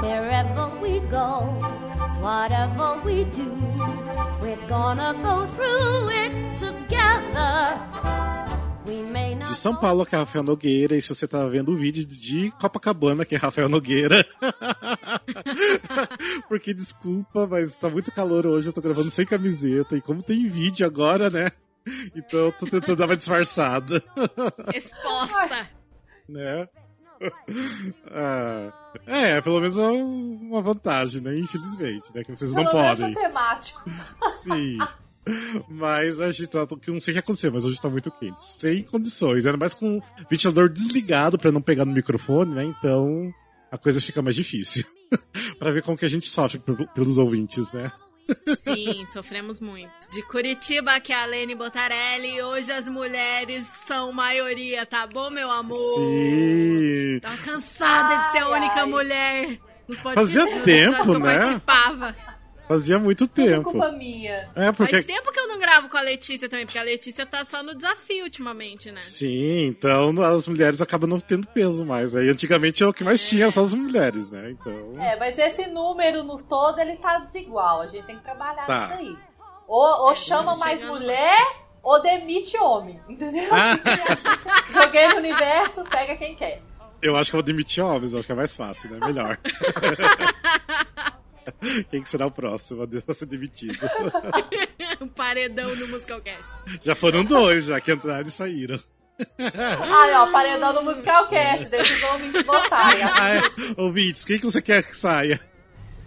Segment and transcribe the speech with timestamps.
[0.00, 1.44] Wherever we go,
[2.20, 3.44] whatever we do,
[4.40, 7.90] we're gonna go through it together.
[9.46, 12.50] De São Paulo, que é Rafael Nogueira, e se você tá vendo o vídeo de
[12.52, 14.24] Copacabana, que é Rafael Nogueira.
[16.48, 20.48] Porque desculpa, mas tá muito calor hoje, eu tô gravando sem camiseta, e como tem
[20.48, 21.50] vídeo agora, né?
[22.14, 24.02] Então eu tô tentando dar uma disfarçada.
[24.74, 25.79] Exposta!
[26.30, 26.68] Né?
[28.12, 28.72] Ah,
[29.06, 31.36] é, pelo menos é uma vantagem, né?
[31.38, 32.24] Infelizmente, né?
[32.24, 33.12] Que vocês não Pelo menos podem.
[33.12, 33.82] é temático.
[34.42, 34.78] Sim.
[35.68, 36.66] Mas a gente tá.
[36.66, 38.42] Que não sei o que aconteceu, mas hoje tá muito quente.
[38.44, 39.44] Sem condições.
[39.46, 42.64] Ainda mais com o ventilador desligado pra não pegar no microfone, né?
[42.64, 43.30] Então
[43.70, 44.84] a coisa fica mais difícil.
[45.58, 47.92] pra ver como que a gente sofre pel- pelos ouvintes, né?
[48.62, 49.90] Sim, sofremos muito.
[50.10, 55.50] De Curitiba, que é a Lene Botarelli, hoje as mulheres são maioria, tá bom, meu
[55.50, 55.76] amor?
[55.78, 57.18] Sim.
[57.20, 58.86] Tava cansada de ser a Ai, única ai.
[58.86, 59.58] mulher
[59.88, 61.36] nos Fazia podcasts tempo, que eu né?
[61.38, 62.16] participava.
[62.70, 63.72] Fazia muito Tudo tempo.
[63.72, 64.48] culpa minha.
[64.54, 64.92] É, porque.
[64.92, 67.64] Faz tempo que eu não gravo com a Letícia também, porque a Letícia tá só
[67.64, 69.00] no desafio ultimamente, né?
[69.00, 72.14] Sim, então as mulheres acabam não tendo peso mais.
[72.14, 74.50] Aí antigamente é o que mais tinha, só as mulheres, né?
[74.52, 75.02] Então.
[75.02, 77.80] É, mas esse número no todo, ele tá desigual.
[77.80, 78.86] A gente tem que trabalhar Tá.
[78.86, 79.18] nisso aí.
[79.66, 81.38] Ou, ou É, chama mais mulher,
[81.82, 83.00] ou demite homem.
[83.08, 83.50] Entendeu?
[84.72, 86.62] Joguei no universo, pega quem quer.
[87.02, 89.00] Eu acho que eu vou demitir homens, eu acho que é mais fácil, né?
[89.04, 89.38] Melhor.
[91.90, 93.78] Quem que será o próximo a ser demitido?
[95.00, 96.44] um paredão no Musicalcast.
[96.82, 98.80] Já foram dois, já que entraram e saíram.
[99.38, 103.02] Ai, ó, paredão no Musical Cast, deixa os homens votarem.
[103.02, 103.40] Ah, é.
[103.76, 105.40] Ouvintes, quem que você quer que saia?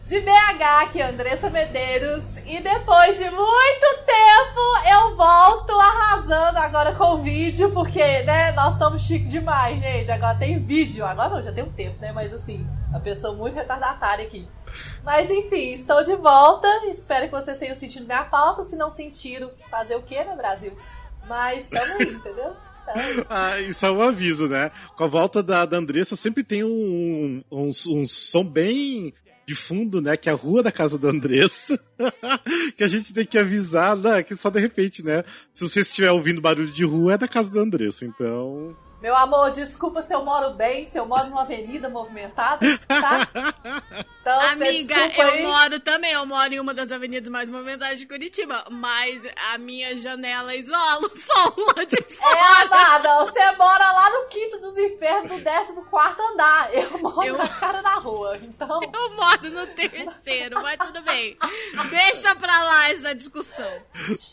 [0.06, 2.24] De BH, que é Andressa Medeiros.
[2.46, 8.74] E depois de muito tempo, eu volto arrasando agora com o vídeo, porque, né, nós
[8.74, 10.12] estamos chique demais, gente.
[10.12, 11.06] Agora tem vídeo.
[11.06, 12.12] Agora não, já tem um tempo, né?
[12.12, 14.46] Mas assim, a pessoa muito retardatária aqui.
[15.06, 16.68] Mas enfim, estou de volta.
[16.88, 18.66] Espero que vocês tenham sentido minha falta.
[18.66, 20.78] Se não sentiram, fazer o quê, né, Brasil?
[21.30, 22.54] Mas estamos aí, entendeu?
[23.30, 24.70] Ah, isso é um aviso, né?
[24.98, 29.14] Com a volta da, da Andressa sempre tem um, um, um som bem
[29.46, 30.16] de fundo, né?
[30.16, 31.80] Que é a rua da casa da Andressa.
[32.76, 34.24] que a gente tem que avisar, né?
[34.24, 35.24] Que só de repente, né?
[35.54, 38.06] Se você estiver ouvindo barulho de rua, é da casa da Andressa.
[38.06, 38.76] Então.
[39.04, 43.28] Meu amor, desculpa se eu moro bem, se eu moro numa avenida movimentada, tá?
[44.24, 45.44] Então, Amiga, eu aí.
[45.44, 49.22] moro também, eu moro em uma das avenidas mais movimentadas de Curitiba, mas
[49.52, 52.62] a minha janela isola o som lá de É, fora.
[52.62, 56.74] amada, você mora lá no quinto dos infernos, do décimo quarto andar.
[56.74, 58.80] Eu moro Eu- na cara da rua, então...
[58.82, 61.38] Eu moro no terceiro, mas tudo bem.
[61.90, 63.74] Deixa pra lá essa discussão.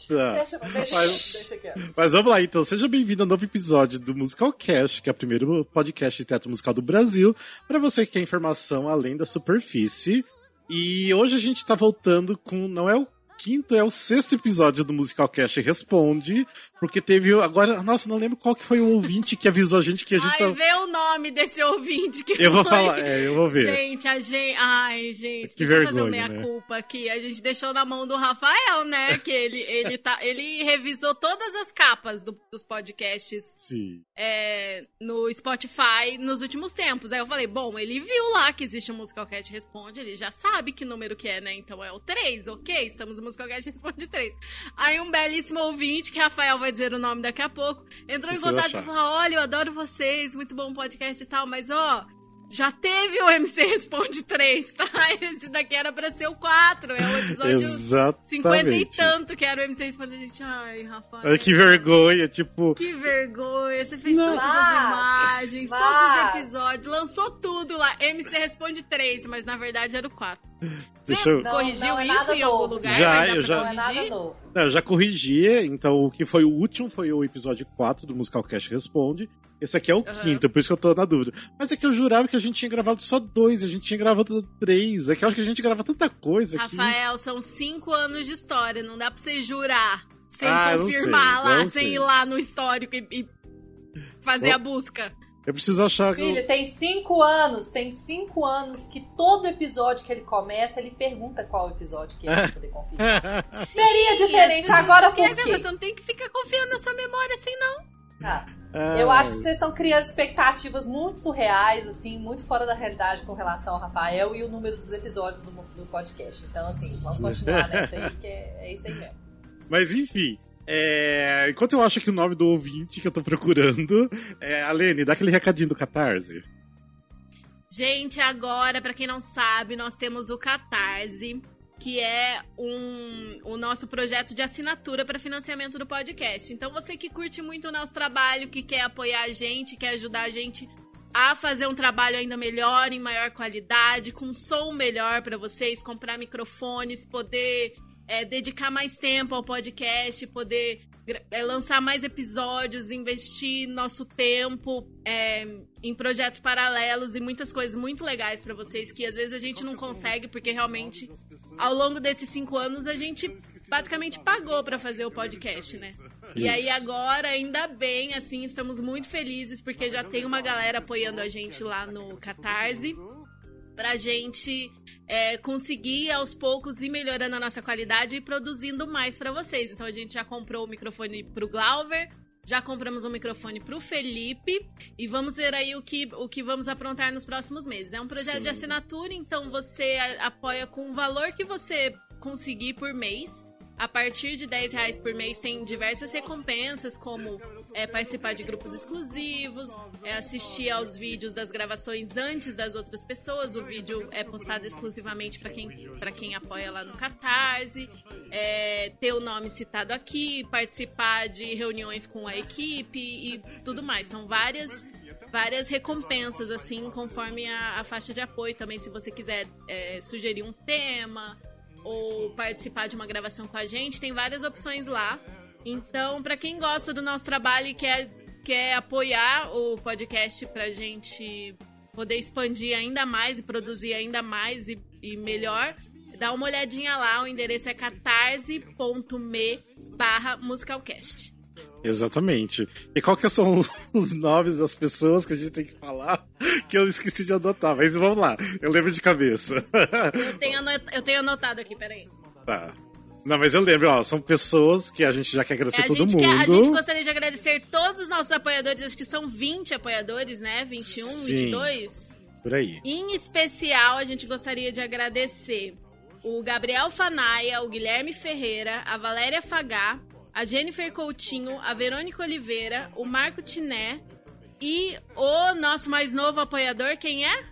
[0.07, 0.33] Tá.
[0.35, 1.93] Deixa, deixa, Mas- deixa aqui.
[1.97, 2.63] Mas vamos lá, então.
[2.63, 6.51] Seja bem-vindo ao novo episódio do Musical Cast, que é o primeiro podcast de teatro
[6.51, 7.35] musical do Brasil,
[7.67, 10.23] para você que quer informação além da superfície.
[10.69, 12.69] E hoje a gente tá voltando com.
[12.69, 13.07] Não é o
[13.43, 16.47] quinto, é o sexto episódio do Musical Cast Responde,
[16.79, 17.33] porque teve.
[17.41, 20.19] Agora, nossa, não lembro qual que foi o ouvinte que avisou a gente que a
[20.19, 20.51] gente Ai, tá.
[20.51, 22.71] vê o nome desse ouvinte que Eu vou foi.
[22.73, 23.75] falar, é, eu vou ver.
[23.75, 24.57] Gente, a gente.
[24.59, 26.43] Ai, gente, Que fazer vergonha, a minha né?
[26.43, 27.09] culpa aqui.
[27.09, 29.17] A gente deixou na mão do Rafael, né?
[29.19, 34.03] Que ele, ele, tá, ele revisou todas as capas do- dos podcasts Sim.
[34.17, 37.11] é, no Spotify nos últimos tempos.
[37.13, 40.73] Aí eu falei, bom, ele viu lá que existe o Musicalcast Responde, ele já sabe
[40.73, 41.55] que número que é, né?
[41.55, 42.87] Então é o 3, ok?
[42.87, 44.35] Estamos no Musicalcast Responde 3.
[44.77, 48.41] Aí um belíssimo ouvinte, que Rafael vai dizer o nome daqui a pouco, entrou em
[48.41, 52.07] contato e falou, olha, eu adoro vocês, muito bom podcast e tal, mas ó...
[52.53, 54.85] Já teve o MC Responde 3, tá?
[55.23, 57.61] Esse daqui era pra ser o 4, é o episódio
[58.23, 60.15] 50 e tanto que era o MC Responde.
[60.17, 61.39] A gente, ai, Rafael.
[61.39, 62.75] Que vergonha, tipo.
[62.75, 64.27] Que vergonha, você fez Não.
[64.37, 67.95] todas as imagens, todos os episódios, lançou tudo lá.
[68.01, 70.51] MC responde 3, mas na verdade era o 4.
[71.07, 71.43] Deixa eu.
[71.43, 72.99] Não, corrigiu não é isso em algum lugar?
[72.99, 74.11] Já, eu já- Não é nada corrigir?
[74.11, 74.37] novo.
[74.55, 78.15] Não, eu já corrigi, então o que foi o último foi o episódio 4 do
[78.15, 79.31] Musical Cast Responde.
[79.61, 80.21] Esse aqui é o Aham.
[80.23, 81.33] quinto, por isso que eu tô na dúvida.
[81.59, 83.99] Mas é que eu jurava que a gente tinha gravado só dois, a gente tinha
[83.99, 85.09] gravado três.
[85.09, 86.77] É que eu acho que a gente grava tanta coisa aqui.
[86.77, 91.45] Rafael, são 5 anos de história, não dá pra você jurar sem Ah, confirmar sei,
[91.51, 91.95] lá, sem sei.
[91.95, 93.29] ir lá no histórico e, e
[94.23, 95.13] fazer Bom, a busca.
[95.47, 96.21] Eu preciso achar que.
[96.21, 100.91] eu- Filho, tem cinco anos, tem cinco anos que todo episódio que ele começa, ele
[100.93, 102.99] pergunta qual episódio que é pra poder conferir.
[103.67, 105.35] Seria diferente agora por quê?
[105.35, 107.85] você não tem que ficar confiando na sua memória assim, não.
[108.23, 112.75] Ah, Ah, eu acho que vocês estão criando expectativas muito surreais, assim, muito fora da
[112.75, 116.45] realidade com relação ao Rafael e o número dos episódios do, do podcast.
[116.49, 119.15] Então, assim, vamos continuar nessa aí, que é, é isso aí mesmo.
[119.69, 120.39] Mas enfim.
[120.67, 124.09] É, enquanto eu acho que o nome do ouvinte que eu tô procurando
[124.41, 126.45] é Alene, dá aquele recadinho do Catarse.
[127.73, 131.41] Gente, agora, pra quem não sabe, nós temos o Catarse,
[131.81, 136.53] que é um, o nosso projeto de assinatura para financiamento do podcast.
[136.53, 140.25] Então, você que curte muito o nosso trabalho, que quer apoiar a gente, quer ajudar
[140.25, 140.69] a gente
[141.13, 146.19] a fazer um trabalho ainda melhor, em maior qualidade, com som melhor para vocês, comprar
[146.19, 147.75] microfones, poder
[148.07, 150.83] é, dedicar mais tempo ao podcast, poder
[151.31, 155.47] é, lançar mais episódios, investir nosso tempo é,
[155.83, 159.65] em projetos paralelos e muitas coisas muito legais para vocês que às vezes a gente
[159.65, 161.11] não consegue porque realmente
[161.59, 163.35] ao longo desses cinco anos a gente
[163.69, 165.95] basicamente pagou para fazer o podcast, né?
[166.37, 171.21] E aí agora, ainda bem, assim, estamos muito felizes porque já tem uma galera apoiando
[171.21, 172.97] a gente lá no Catarse
[173.75, 174.71] pra gente
[175.11, 179.73] é, conseguir aos poucos ir melhorando a nossa qualidade e produzindo mais para vocês.
[179.73, 182.09] Então a gente já comprou o microfone pro Glauber,
[182.47, 184.65] já compramos um microfone pro Felipe
[184.97, 187.93] e vamos ver aí o que, o que vamos aprontar nos próximos meses.
[187.93, 188.43] É um projeto Sim.
[188.43, 193.45] de assinatura, então você apoia com o valor que você conseguir por mês.
[193.81, 197.41] A partir de 10 reais por mês tem diversas recompensas, como
[197.73, 199.75] é, participar de grupos exclusivos,
[200.05, 203.57] é, assistir aos vídeos das gravações antes das outras pessoas.
[203.57, 207.89] O vídeo é postado exclusivamente para quem, quem apoia lá no Catarse,
[208.31, 214.09] é, ter o nome citado aqui, participar de reuniões com a equipe e tudo mais.
[214.09, 214.87] São várias
[215.33, 220.43] várias recompensas, assim, conforme a, a, faixa de apoio também, se você quiser é, sugerir
[220.43, 221.39] um tema,
[221.85, 225.19] ou participar de uma gravação com a gente, tem várias opções lá.
[225.65, 228.11] Então, para quem gosta do nosso trabalho e quer,
[228.45, 231.55] quer apoiar o podcast pra gente
[231.93, 235.75] poder expandir ainda mais e produzir ainda mais e, e melhor,
[236.19, 239.59] dá uma olhadinha lá, o endereço é catarse.me
[239.97, 241.35] barra musicalcast.
[241.83, 242.69] Exatamente.
[242.95, 243.61] E qual que são
[243.95, 246.27] os nomes das pessoas que a gente tem que falar
[246.69, 247.77] que eu esqueci de anotar?
[247.77, 249.65] Mas vamos lá, eu lembro de cabeça.
[250.15, 252.07] Eu tenho, anot eu tenho anotado aqui, peraí.
[252.45, 252.71] Tá.
[253.25, 255.99] Não, mas eu lembro, ó, são pessoas que a gente já quer agradecer é, todo
[255.99, 256.19] mundo.
[256.19, 260.41] Quer, a gente gostaria de agradecer todos os nossos apoiadores, acho que são 20 apoiadores,
[260.41, 260.65] né?
[260.65, 262.17] 21, Sim, 22.
[262.43, 262.81] Por aí.
[262.83, 265.77] Em especial, a gente gostaria de agradecer
[266.23, 270.01] o Gabriel Fanaia, o Guilherme Ferreira, a Valéria Fagá,
[270.33, 274.01] a Jennifer Coutinho, a Verônica Oliveira, o Marco Tiné
[274.61, 277.45] e o nosso mais novo apoiador, quem é?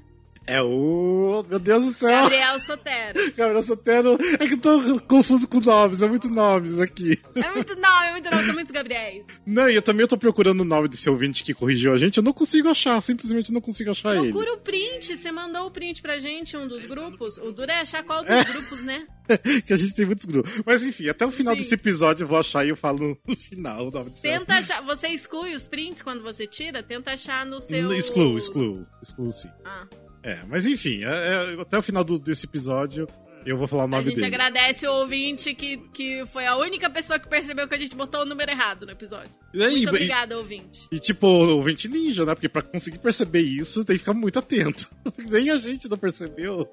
[0.48, 1.44] É o.
[1.46, 2.22] Meu Deus do céu!
[2.22, 3.32] Gabriel Sotero.
[3.36, 4.18] Gabriel Sotero.
[4.40, 7.20] É que eu tô confuso com nomes, é muito nomes aqui.
[7.36, 9.26] É muito nome, é muito nome, são muitos Gabriéis.
[9.44, 12.22] Não, e eu também tô procurando o nome desse ouvinte que corrigiu a gente, eu
[12.22, 14.32] não consigo achar, simplesmente não consigo achar Procura ele.
[14.32, 17.36] Procura o print, você mandou o print pra gente, um dos grupos.
[17.36, 18.44] O duro é achar qual dos é.
[18.44, 19.06] grupos, né?
[19.66, 20.62] que a gente tem muitos grupos.
[20.64, 21.60] Mas enfim, até o final Sim.
[21.60, 24.80] desse episódio eu vou achar e eu falo no final o nome Tenta achar.
[24.82, 26.82] Você exclui os prints quando você tira?
[26.82, 27.92] Tenta achar no seu.
[27.92, 28.86] Excluo, excluo.
[29.02, 29.50] Excluo sim.
[29.62, 29.86] Ah.
[30.22, 33.06] É, mas enfim, é, é, até o final do, desse episódio
[33.46, 34.16] eu vou falar o nome dele.
[34.16, 34.42] A gente dele.
[34.42, 38.22] agradece o ouvinte que, que foi a única pessoa que percebeu que a gente botou
[38.22, 39.30] o número errado no episódio.
[39.54, 40.86] E aí, muito obrigada, ouvinte.
[40.92, 42.34] E tipo, ouvinte ninja, né?
[42.34, 44.90] Porque pra conseguir perceber isso, tem que ficar muito atento.
[45.30, 46.70] Nem a gente não percebeu.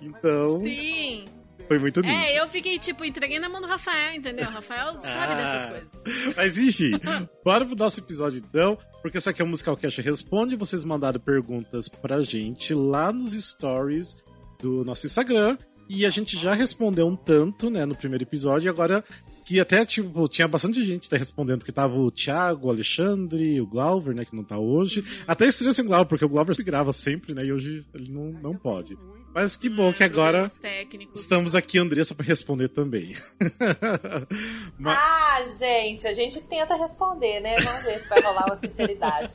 [0.00, 0.62] Então.
[0.62, 1.26] Sim.
[1.66, 2.12] Foi muito lindo.
[2.12, 4.46] É, eu fiquei, tipo, entreguei na mão do Rafael, entendeu?
[4.46, 6.34] O Rafael sabe ah, dessas coisas.
[6.36, 6.92] Mas enfim,
[7.44, 10.56] bora pro nosso episódio então, porque essa aqui é o Musical Cash Responde.
[10.56, 14.16] Vocês mandaram perguntas pra gente lá nos stories
[14.60, 15.58] do nosso Instagram.
[15.88, 19.04] E a gente já respondeu um tanto, né, no primeiro episódio, e agora
[19.44, 23.66] que até, tipo, tinha bastante gente tá respondendo, porque tava o Thiago, o Alexandre, o
[23.66, 25.04] Glauber, né, que não tá hoje.
[25.28, 28.32] Até estranho sem o Glauber, porque o Glauber grava sempre, né, e hoje ele não,
[28.32, 28.98] não pode.
[29.36, 30.50] Mas que bom que agora
[31.14, 33.14] estamos aqui, Andressa, para responder também.
[34.80, 34.96] Mas...
[34.98, 37.60] Ah, gente, a gente tenta responder, né?
[37.60, 39.34] Vamos ver se vai rolar uma sinceridade.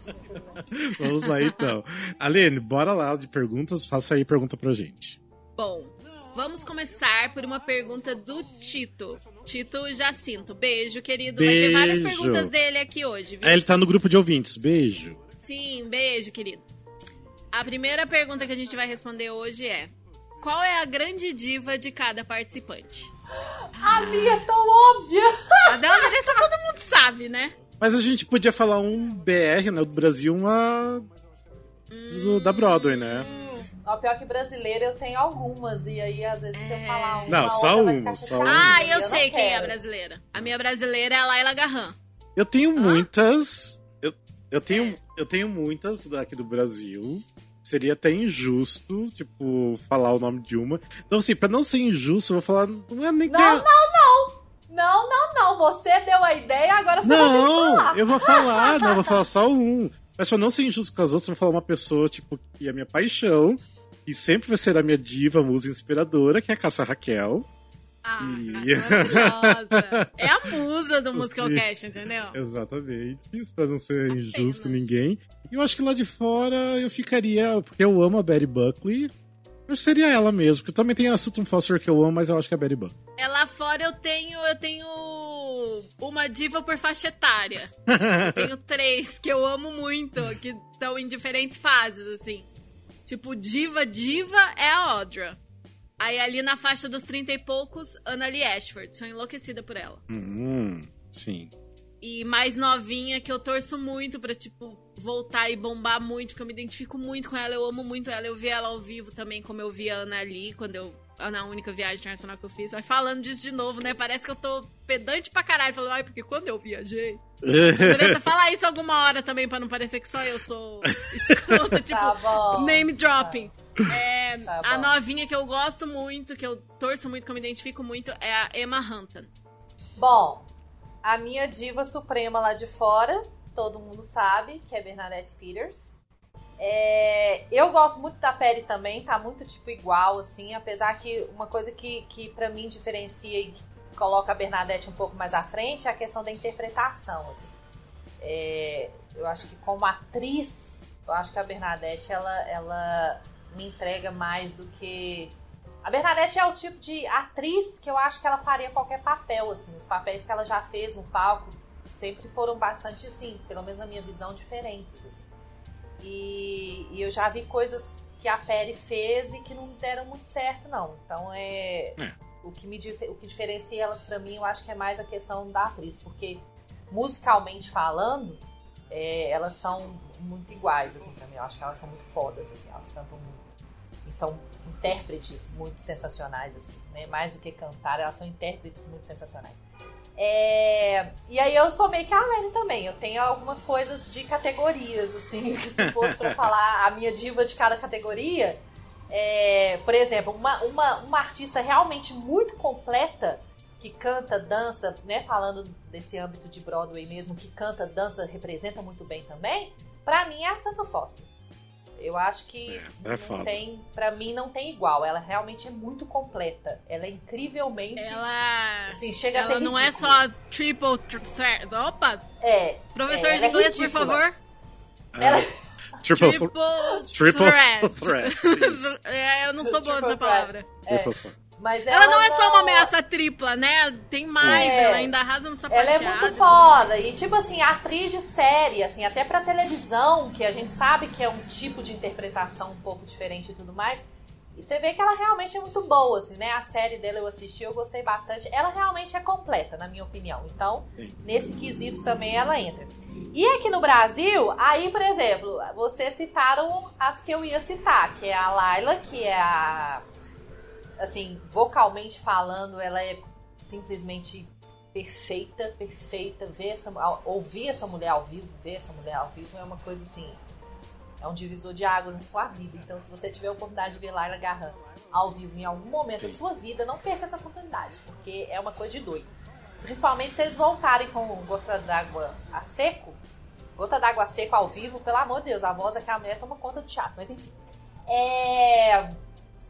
[0.98, 1.84] Vamos lá, então.
[2.20, 3.86] Alene, bora lá de perguntas.
[3.86, 5.22] Faça aí pergunta pra gente.
[5.56, 5.88] Bom,
[6.36, 9.18] vamos começar por uma pergunta do Tito.
[9.46, 10.56] Tito Jacinto.
[10.56, 11.44] Beijo, querido.
[11.44, 11.74] Beijo.
[11.74, 13.48] Vai ter várias perguntas dele aqui hoje, viu?
[13.48, 14.58] É, ele tá no grupo de ouvintes.
[14.58, 15.16] Beijo.
[15.38, 16.64] Sim, beijo, querido.
[17.52, 19.90] A primeira pergunta que a gente vai responder hoje é:
[20.42, 23.12] Qual é a grande diva de cada participante?
[23.74, 25.24] A minha é tão óbvia!
[25.70, 27.54] A da Andressa todo mundo sabe, né?
[27.80, 29.82] Mas a gente podia falar um BR, né?
[29.82, 31.04] Do Brasil, uma.
[31.92, 32.40] Hum...
[32.42, 33.26] da Broadway, né?
[33.86, 36.68] O pior que brasileira eu tenho algumas, e aí às vezes é...
[36.68, 37.42] se eu falar uma.
[37.42, 38.16] Não, só uma.
[38.16, 38.46] Só uma.
[38.48, 40.22] Ah, eu, eu sei quem é a brasileira.
[40.34, 41.94] A minha brasileira é a Laila Garran.
[42.38, 43.81] Eu tenho muitas.
[44.52, 44.96] Eu, tenho, é.
[45.18, 47.24] eu tenho muitas daqui do Brasil
[47.64, 50.80] seria até injusto, tipo, falar o nome de uma.
[51.06, 52.68] Então, assim, pra não ser injusto, eu vou falar.
[52.68, 54.42] Não é nem Não, não, não!
[54.70, 55.58] Não, não, não.
[55.58, 57.98] Você deu a ideia, agora você vai ter que Não, falar.
[57.98, 59.90] eu vou falar, não, eu vou falar só um.
[60.18, 62.68] Mas pra não ser injusto com as outras, eu vou falar uma pessoa, tipo, que
[62.68, 63.58] é minha paixão,
[64.08, 67.46] e sempre vai ser a minha diva, musa inspiradora, que é a Cássia Raquel.
[68.04, 68.20] Ah,
[68.66, 70.12] E- maravilhosa.
[70.18, 71.18] É a musa do Sim.
[71.18, 72.24] Musicalcast, entendeu?
[72.34, 73.20] Exatamente.
[73.34, 75.18] Isso pra não ser injusto com ninguém.
[75.52, 77.62] E eu acho que lá de fora eu ficaria.
[77.62, 79.10] Porque eu amo a Betty Buckley.
[79.68, 80.64] Eu seria ela mesmo.
[80.64, 82.60] Porque também tem a Sutton Foster que eu amo, mas eu acho que é a
[82.60, 83.00] Betty Buckley.
[83.18, 84.88] É lá fora eu tenho, eu tenho
[86.00, 87.70] uma diva por faixa etária.
[88.26, 92.44] Eu tenho três que eu amo muito, que estão em diferentes fases, assim.
[93.06, 95.38] Tipo, diva, diva é a Audra.
[96.02, 98.98] Aí ali na faixa dos 30 e poucos, Annalie Ashford.
[98.98, 100.02] Sou enlouquecida por ela.
[100.10, 100.82] Hum,
[101.12, 101.48] sim.
[102.02, 106.48] E mais novinha, que eu torço muito pra, tipo, voltar e bombar muito, porque eu
[106.48, 108.26] me identifico muito com ela, eu amo muito ela.
[108.26, 110.96] Eu vi ela ao vivo também, como eu vi a Ana ali, quando eu.
[111.32, 112.72] Na única viagem internacional que eu fiz.
[112.72, 113.94] Mas falando disso de novo, né?
[113.94, 115.72] Parece que eu tô pedante pra caralho.
[115.76, 117.16] Falando, ai, porque quando eu viajei.
[117.40, 120.82] Beleza, falar isso alguma hora também, pra não parecer que só eu sou
[121.30, 122.66] escrota, tipo, Tá bom.
[122.66, 123.52] name dropping.
[123.92, 127.40] É, Tá a novinha que eu gosto muito, que eu torço muito, que eu me
[127.40, 129.26] identifico muito, é a Emma Hunton.
[129.98, 130.46] Bom,
[131.04, 133.22] a minha diva suprema lá de fora,
[133.56, 135.94] todo mundo sabe, que é Bernadette Peters.
[136.58, 141.48] É, eu gosto muito da Perry também, tá muito tipo igual, assim, apesar que uma
[141.48, 143.64] coisa que, que para mim diferencia e que
[143.96, 147.48] coloca a Bernadette um pouco mais à frente é a questão da interpretação, assim.
[148.22, 153.22] É, eu acho que como atriz, eu acho que a Bernadette, ela, ela
[153.56, 155.32] me entrega mais do que
[155.84, 159.52] a Bernadette é o tipo de atriz que eu acho que ela faria qualquer papel,
[159.52, 159.76] assim.
[159.76, 161.50] Os papéis que ela já fez no palco
[161.88, 165.24] sempre foram bastante, assim, pelo menos na minha visão, diferentes, assim.
[166.02, 170.26] E, e eu já vi coisas que a Perry fez e que não deram muito
[170.26, 170.96] certo, não.
[171.06, 171.94] Então é.
[171.98, 172.14] É.
[172.44, 175.04] O, que me, o que diferencia elas pra mim, eu acho que é mais a
[175.04, 176.40] questão da atriz, porque
[176.92, 178.36] musicalmente falando,
[178.90, 181.36] é, elas são muito iguais, assim, pra mim.
[181.36, 183.41] Eu acho que elas são muito fodas, assim, elas cantam muito.
[184.12, 184.38] São
[184.78, 187.06] intérpretes muito sensacionais, assim, né?
[187.08, 189.62] Mais do que cantar, elas são intérpretes muito sensacionais.
[190.18, 192.86] É, E aí eu sou meio que a Lene também.
[192.86, 197.44] Eu tenho algumas coisas de categorias, assim, que se fosse pra falar a minha diva
[197.46, 198.60] de cada categoria.
[199.10, 203.40] é, Por exemplo, uma, uma, uma artista realmente muito completa
[203.80, 205.22] que canta, dança, né?
[205.24, 209.74] Falando desse âmbito de Broadway mesmo, que canta, dança, representa muito bem também.
[210.06, 211.26] Pra mim é a Santa Foster.
[212.04, 215.06] Eu acho que É, é tem, para mim não tem igual.
[215.06, 216.80] Ela realmente é muito completa.
[216.90, 218.90] Ela é incrivelmente, Ela.
[218.92, 220.24] assim, chega a Ela ser não é ridícula.
[220.28, 221.66] só triple tr- threat.
[221.74, 222.20] Opa!
[222.42, 222.78] É.
[222.94, 224.06] Professor é, de é inglês, por ridícula.
[224.06, 224.36] favor.
[225.20, 225.38] Ela...
[226.04, 226.50] Triple, Triple,
[227.14, 227.90] triple threat.
[228.00, 229.00] threat.
[229.06, 230.66] é, eu não sou boa nessa palavra.
[230.88, 231.36] É, Triple threat.
[231.62, 233.92] Mas Ela, ela, não é só uma ameaça tripla, né?
[234.10, 234.84] Tem mais, É.
[234.84, 236.04] ela ainda arrasa no sapateado.
[236.04, 236.98] Ela é muito foda.
[236.98, 241.24] E, tipo assim, atriz de série, assim, até pra televisão, que a gente sabe que
[241.24, 244.00] é um tipo de interpretação um pouco diferente e tudo mais.
[244.58, 246.52] E você vê que ela realmente é muito boa, assim, né?
[246.52, 248.50] A série dela eu assisti, eu gostei bastante.
[248.52, 250.44] Ela realmente é completa, na minha opinião.
[250.54, 250.86] Então,
[251.24, 252.86] nesse quesito também ela entra.
[253.34, 258.28] E aqui no Brasil, aí, por exemplo, vocês citaram as que eu ia citar, que
[258.28, 260.02] é a Laila, que é a.
[261.02, 263.20] Assim, vocalmente falando, ela é
[263.58, 264.48] simplesmente
[264.94, 266.46] perfeita, perfeita.
[266.46, 266.92] Ver essa,
[267.26, 270.32] ouvir essa mulher ao vivo, ver essa mulher ao vivo é uma coisa assim.
[271.20, 272.78] É um divisor de águas na sua vida.
[272.78, 274.74] Então, se você tiver a oportunidade de ver Laila Garran
[275.12, 276.38] ao vivo em algum momento da Sim.
[276.38, 279.28] sua vida, não perca essa oportunidade, porque é uma coisa de doido.
[279.82, 283.12] Principalmente se eles voltarem com Gota d'Água a Seco.
[283.76, 286.56] Gota d'Água a Seco ao vivo, pelo amor de Deus, a voz daquela mulher toma
[286.56, 287.52] conta do teatro, mas enfim.
[288.08, 289.10] É.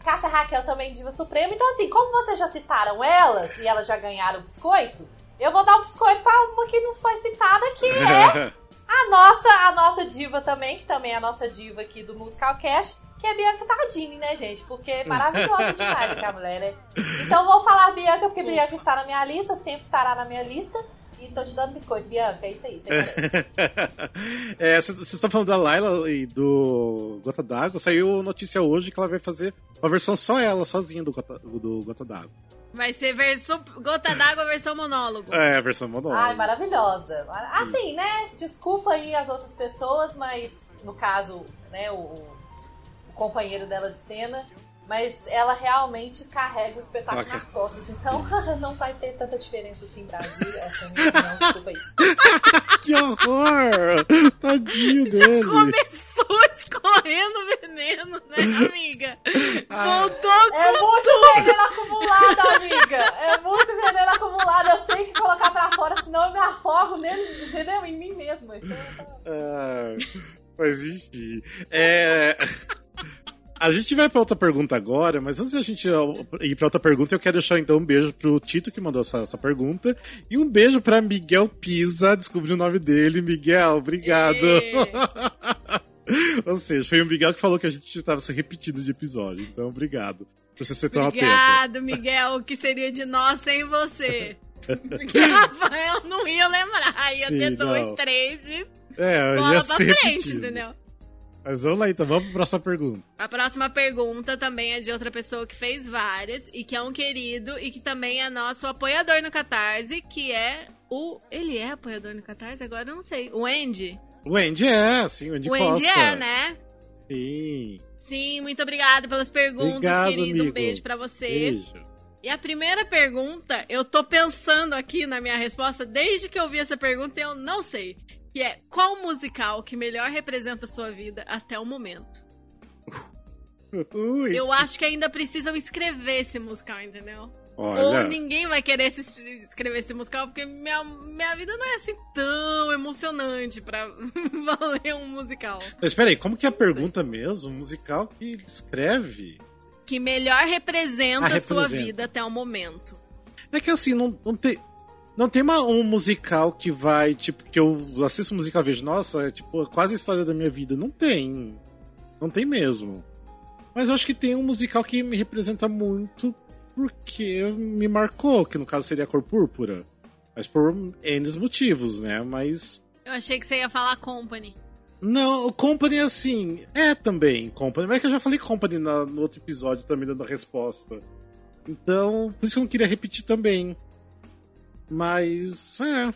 [0.03, 1.53] Cássia Raquel também diva suprema.
[1.53, 5.08] Então, assim, como vocês já citaram elas e elas já ganharam o biscoito,
[5.39, 8.53] eu vou dar o biscoito pra uma que não foi citada, que é
[8.88, 12.58] a nossa, a nossa diva também, que também é a nossa diva aqui do Musical
[12.58, 14.63] Cash, que é Bianca Tardini, né, gente?
[14.63, 16.75] Porque é maravilhosa demais aquela mulher, né?
[17.24, 20.77] Então vou falar Bianca, porque Bianca está na minha lista, sempre estará na minha lista.
[21.21, 22.81] E tô te dando biscoito, Bianca, é isso aí.
[24.57, 27.79] É, Vocês estão falando da Laila e do Gota d'Água.
[27.79, 31.83] Saiu notícia hoje que ela vai fazer uma versão só ela, sozinha do Gota, do
[31.85, 32.31] Gota d'Água.
[32.73, 35.33] Vai ser versão, gota d'água versão monólogo.
[35.33, 36.21] É, a versão monóloga.
[36.21, 37.27] Ai, maravilhosa.
[37.51, 38.29] Assim, né?
[38.37, 44.47] Desculpa aí as outras pessoas, mas no caso, né, o, o companheiro dela de cena,
[44.91, 47.33] mas ela realmente carrega o espetáculo okay.
[47.36, 47.88] nas costas.
[47.88, 48.25] Então
[48.60, 50.50] não vai ter tanta diferença assim, Brasil.
[50.57, 52.79] Essa é a minha opinião, desculpa aí.
[52.81, 54.05] Que horror!
[54.41, 55.45] Tadinho Já dele.
[55.45, 59.17] começou escorrendo veneno, né, amiga?
[59.69, 59.83] Ah.
[59.86, 62.98] Voltou é com muito veneno acumulado, amiga.
[62.98, 64.69] É muito veneno acumulado.
[64.71, 67.86] Eu tenho que colocar pra fora, senão eu me afogo nele, entendeu?
[67.86, 68.53] Em mim mesmo.
[68.53, 68.77] Então,
[69.25, 69.95] ah,
[70.57, 71.41] mas enfim.
[71.69, 72.36] É.
[73.61, 75.87] A gente vai para outra pergunta agora, mas antes da gente
[76.41, 79.19] ir para outra pergunta, eu quero deixar então um beijo pro Tito que mandou essa,
[79.19, 79.95] essa pergunta
[80.31, 83.21] e um beijo para Miguel Pisa, descobri o nome dele.
[83.21, 84.47] Miguel, obrigado.
[86.43, 89.43] Ou seja, foi o Miguel que falou que a gente estava se repetindo de episódio,
[89.43, 91.85] então obrigado por você ser tão Obrigado, atento.
[91.85, 94.37] Miguel, o que seria de nós sem você?
[94.89, 97.95] Porque Rafael não ia lembrar, ia Sim, ter dois, não.
[97.95, 98.65] três e
[98.97, 100.73] é, bola pra frente, entendeu?
[101.43, 103.03] Mas vamos lá então, vamos pra próxima pergunta.
[103.17, 106.93] A próxima pergunta também é de outra pessoa que fez várias e que é um
[106.93, 111.19] querido e que também é nosso apoiador no Catarse, que é o.
[111.31, 112.63] Ele é apoiador no Catarse?
[112.63, 113.31] Agora eu não sei.
[113.33, 114.00] O Andy?
[114.24, 116.00] O Andy é, sim, o Andy O Andy Costa.
[116.00, 116.57] é, né?
[117.10, 117.81] Sim.
[117.98, 120.29] Sim, muito obrigada pelas perguntas, Obrigado, querido.
[120.41, 120.50] Amigo.
[120.50, 121.27] Um beijo pra você.
[121.27, 121.91] Beijo.
[122.24, 126.60] E a primeira pergunta, eu tô pensando aqui na minha resposta, desde que eu vi
[126.60, 127.98] essa pergunta, eu não sei
[128.33, 132.25] que é qual musical que melhor representa a sua vida até o momento?
[133.93, 134.38] Ui.
[134.38, 137.31] Eu acho que ainda precisam escrever esse musical, entendeu?
[137.57, 138.01] Olha.
[138.01, 142.71] Ou ninguém vai querer escrever esse musical, porque minha, minha vida não é assim tão
[142.73, 143.88] emocionante pra
[144.59, 145.59] valer um musical.
[145.81, 147.50] Mas peraí, como que é a pergunta mesmo?
[147.50, 149.39] Um musical que descreve?
[149.85, 152.97] Que melhor representa ah, a sua vida até o momento.
[153.51, 154.57] É que assim, não, não tem.
[155.15, 159.27] Não tem uma, um musical que vai, tipo, que eu assisto musical e vejo, nossa,
[159.27, 160.75] é tipo quase a história da minha vida.
[160.75, 161.55] Não tem.
[162.19, 163.03] Não tem mesmo.
[163.75, 166.33] Mas eu acho que tem um musical que me representa muito
[166.75, 169.85] porque me marcou, que no caso seria a Cor Púrpura.
[170.35, 172.21] Mas por N motivos, né?
[172.21, 172.83] Mas.
[173.05, 174.55] Eu achei que você ia falar Company.
[175.01, 177.87] Não, o Company, assim, é também Company.
[177.87, 181.01] Mas é que eu já falei Company na, no outro episódio também dando a resposta.
[181.67, 183.75] Então, por isso eu não queria repetir também.
[184.91, 186.13] Mas, é.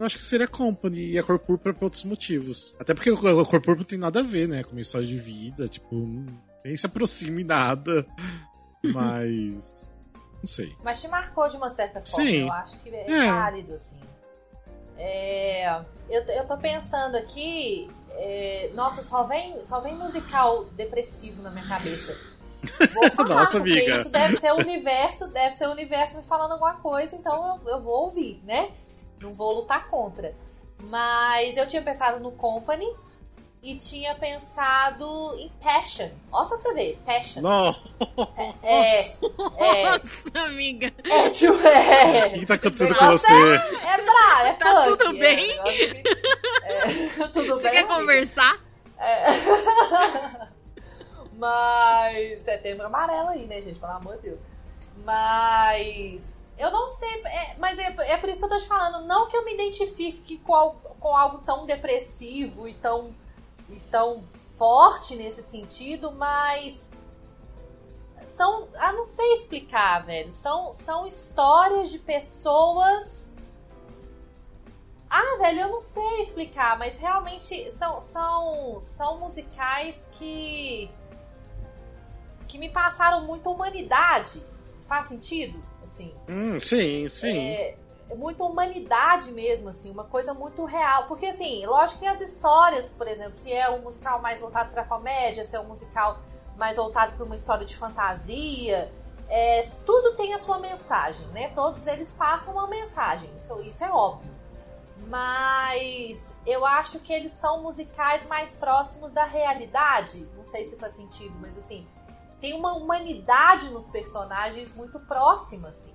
[0.00, 2.74] Eu acho que seria Company e a Cor Púrpura por outros motivos.
[2.80, 4.64] Até porque a Cor Púrpura não tem nada a ver, né?
[4.64, 5.68] Com a história de vida.
[5.68, 5.94] Tipo,
[6.64, 8.06] nem se aproxima em nada.
[8.82, 9.90] Mas.
[10.40, 10.74] Não sei.
[10.82, 12.26] Mas te marcou de uma certa forma.
[12.30, 12.46] Sim.
[12.46, 13.30] Eu acho que é, é.
[13.30, 14.00] válido, assim.
[14.96, 17.90] É, eu, eu tô pensando aqui.
[18.12, 22.16] É, nossa, só vem, só vem musical depressivo na minha cabeça.
[22.94, 23.96] Vou falar, Nossa, porque amiga.
[23.96, 27.72] isso deve ser o universo, deve ser o universo me falando alguma coisa, então eu,
[27.72, 28.70] eu vou ouvir, né?
[29.20, 30.34] Não vou lutar contra.
[30.80, 32.88] Mas eu tinha pensado no Company
[33.62, 36.08] e tinha pensado em Passion.
[36.32, 37.42] Olha só pra você ver, Passion.
[37.42, 37.74] Não.
[38.64, 38.98] É, é,
[39.98, 40.92] Nossa, amiga.
[41.04, 42.26] É, tipo, é.
[42.26, 43.32] O que tá acontecendo com você?
[43.32, 45.50] É, é bravo, é Tá punk, tudo é, bem?
[45.52, 46.02] é,
[47.32, 47.72] tudo Você bem.
[47.72, 47.94] quer amiga?
[47.94, 48.58] conversar?
[48.98, 49.26] É.
[51.42, 52.42] Mas.
[52.44, 53.80] Setembro amarelo aí, né, gente?
[53.80, 54.40] Pelo amor de Deus.
[55.04, 56.22] Mas.
[56.56, 57.20] Eu não sei.
[57.24, 59.04] é- mas é, é por isso que eu tô te falando.
[59.04, 63.12] Não que eu me identifique com, com algo tão depressivo e tão,
[63.68, 64.22] e tão
[64.56, 66.92] forte nesse sentido, mas.
[68.18, 68.68] São.
[68.76, 70.30] Ah, não sei explicar, velho.
[70.30, 73.32] São, são histórias de pessoas.
[75.10, 80.88] Ah, velho, eu não sei explicar, mas realmente são, são, são musicais que.
[82.52, 84.42] Que me passaram muita humanidade.
[84.86, 85.58] Faz sentido?
[85.82, 86.14] Assim.
[86.28, 87.48] Hum, sim, sim.
[87.48, 87.78] É,
[88.10, 91.06] é muita humanidade mesmo, assim, uma coisa muito real.
[91.06, 94.84] Porque, assim, lógico que as histórias, por exemplo, se é um musical mais voltado pra
[94.84, 96.20] comédia, se é um musical
[96.58, 98.92] mais voltado para uma história de fantasia,
[99.30, 101.50] é, tudo tem a sua mensagem, né?
[101.54, 104.30] Todos eles passam uma mensagem, isso, isso é óbvio.
[105.06, 110.28] Mas eu acho que eles são musicais mais próximos da realidade.
[110.36, 111.86] Não sei se faz sentido, mas assim,
[112.42, 115.94] tem uma humanidade nos personagens muito próxima, assim.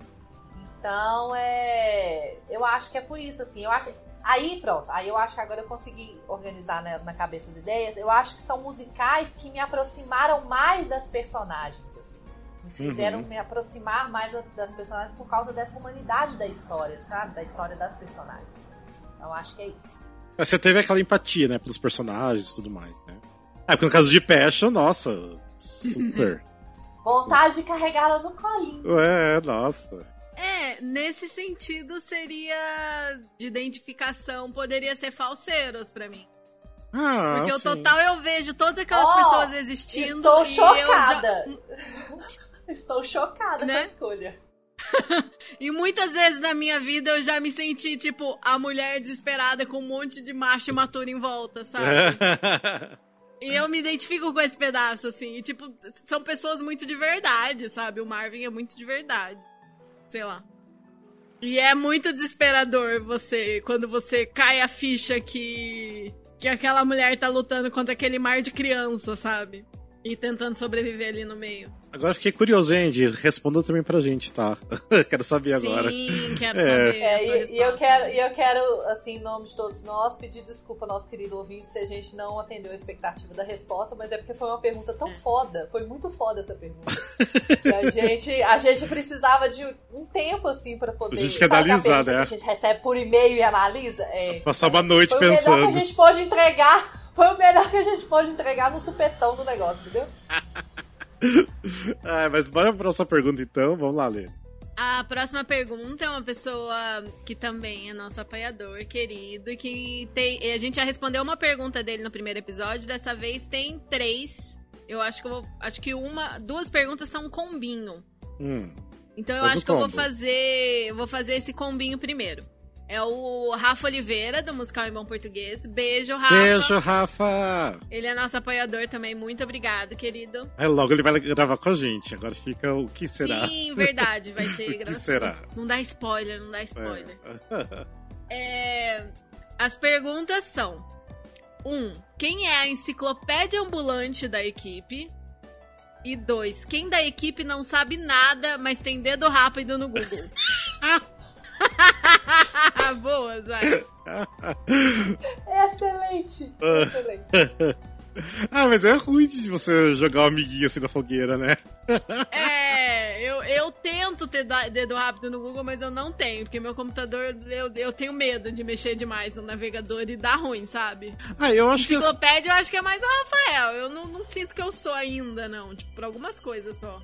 [0.80, 2.38] Então, é.
[2.50, 3.64] Eu acho que é por isso, assim.
[3.64, 3.94] Eu acho.
[4.24, 4.86] Aí, pronto.
[4.90, 7.98] Aí eu acho que agora eu consegui organizar na, na cabeça as ideias.
[7.98, 12.18] Eu acho que são musicais que me aproximaram mais das personagens, assim.
[12.64, 13.26] Me fizeram Uhum.
[13.28, 17.34] me aproximar mais das personagens por causa dessa humanidade da história, sabe?
[17.36, 18.56] Da história das personagens.
[19.16, 20.00] Então, eu acho que é isso.
[20.38, 23.16] Você teve aquela empatia, né, pelos personagens e tudo mais, né?
[23.68, 25.12] É, porque no caso de Passion, nossa,
[25.60, 26.44] super.
[27.04, 29.00] Vontade de carregá-la no colinho.
[29.00, 30.06] é, nossa.
[30.36, 32.56] É, nesse sentido seria
[33.40, 36.28] de identificação, poderia ser falseiros pra mim.
[36.94, 37.64] Ah, Porque o sim.
[37.64, 41.46] total eu vejo todas aquelas Ó, pessoas existindo Estou e chocada.
[41.48, 41.64] eu
[42.74, 43.74] Estou chocada Né?
[43.74, 44.32] com a escolha.
[44.32, 45.24] já...
[45.60, 49.78] E muitas vezes na minha vida eu já me senti tipo a mulher desesperada com
[49.80, 51.86] um monte de macho imaturo em volta, sabe?
[53.40, 55.72] E eu me identifico com esse pedaço assim, e, tipo,
[56.08, 58.02] são pessoas muito de verdade, sabe?
[58.02, 59.40] O Marvin é muito de verdade.
[60.10, 60.44] Sei lá.
[61.42, 67.28] E é muito desesperador você, quando você cai a ficha que, que aquela mulher tá
[67.28, 69.64] lutando contra aquele mar de criança, sabe?
[70.04, 71.72] E tentando sobreviver ali no meio.
[71.98, 73.08] Agora fiquei curioso, hein, Andy?
[73.08, 74.56] Responda também pra gente, tá?
[75.10, 75.90] quero saber agora.
[75.90, 76.64] Sim, quero É.
[76.64, 77.04] saber.
[77.04, 80.16] a É, e, e eu quero, e eu quero, assim, em nome de todos nós,
[80.16, 83.96] pedir desculpa ao nosso querido ouvinte se a gente não atendeu a expectativa da resposta,
[83.96, 86.86] mas é porque foi uma pergunta tão foda, foi muito foda essa pergunta.
[87.84, 91.18] a gente, a gente precisava de um tempo, assim, pra poder...
[91.18, 92.18] A gente quer analisar, né?
[92.18, 94.04] A gente recebe por e-mail e analisa?
[94.04, 94.40] É.
[94.42, 95.62] Passar uma noite Foi o melhor pensando.
[95.72, 99.36] que a gente pôde entregar, foi o melhor que a gente pôde entregar no supetão
[99.36, 100.06] do negócio, entendeu?
[102.04, 103.76] Ah, mas bora pra próxima pergunta então.
[103.76, 104.30] Vamos lá, Lê.
[104.76, 110.54] A próxima pergunta é uma pessoa que também é nosso apoiador, querido, e que tem.
[110.54, 114.56] A gente já respondeu uma pergunta dele no primeiro episódio, dessa vez tem três.
[114.88, 115.46] Eu acho que eu vou.
[115.60, 116.38] Acho que uma.
[116.38, 118.04] Duas perguntas são um combinho.
[118.40, 118.70] Hum.
[119.18, 119.96] Então eu acho que eu vou combo.
[119.96, 120.86] fazer.
[120.90, 122.46] eu Vou fazer esse combinho primeiro.
[122.90, 125.66] É o Rafa Oliveira, do Musical em Bom Português.
[125.66, 126.34] Beijo, Rafa.
[126.36, 127.80] Beijo, Rafa!
[127.92, 129.14] Ele é nosso apoiador também.
[129.14, 130.50] Muito obrigado, querido.
[130.58, 132.16] É, logo ele vai gravar com a gente.
[132.16, 133.46] Agora fica o que será.
[133.46, 134.32] Sim, verdade.
[134.32, 135.00] Vai ter O que gravação.
[135.02, 135.38] será?
[135.56, 137.18] Não dá spoiler, não dá spoiler.
[137.52, 137.98] É.
[138.30, 139.06] É,
[139.58, 140.86] as perguntas são:
[141.66, 141.74] 1.
[141.74, 145.10] Um, quem é a enciclopédia ambulante da equipe?
[146.04, 146.66] E 2.
[146.66, 150.30] Quem da equipe não sabe nada, mas tem dedo rápido no Google?
[153.02, 153.86] Boas, vai.
[155.66, 156.54] Excelente!
[156.86, 157.78] Excelente.
[158.52, 161.58] ah, mas é ruim de você jogar o amiguinho assim na fogueira, né?
[162.32, 166.76] É, eu, eu tento ter dedo rápido no Google, mas eu não tenho, porque meu
[166.76, 171.14] computador, eu, eu tenho medo de mexer demais no navegador e dar ruim, sabe?
[171.40, 171.96] Ah, eu acho que.
[171.96, 173.74] Enciclopédia eu acho que é mais o Rafael.
[173.74, 175.76] Eu não, não sinto que eu sou ainda, não.
[175.76, 177.02] Tipo, por algumas coisas só.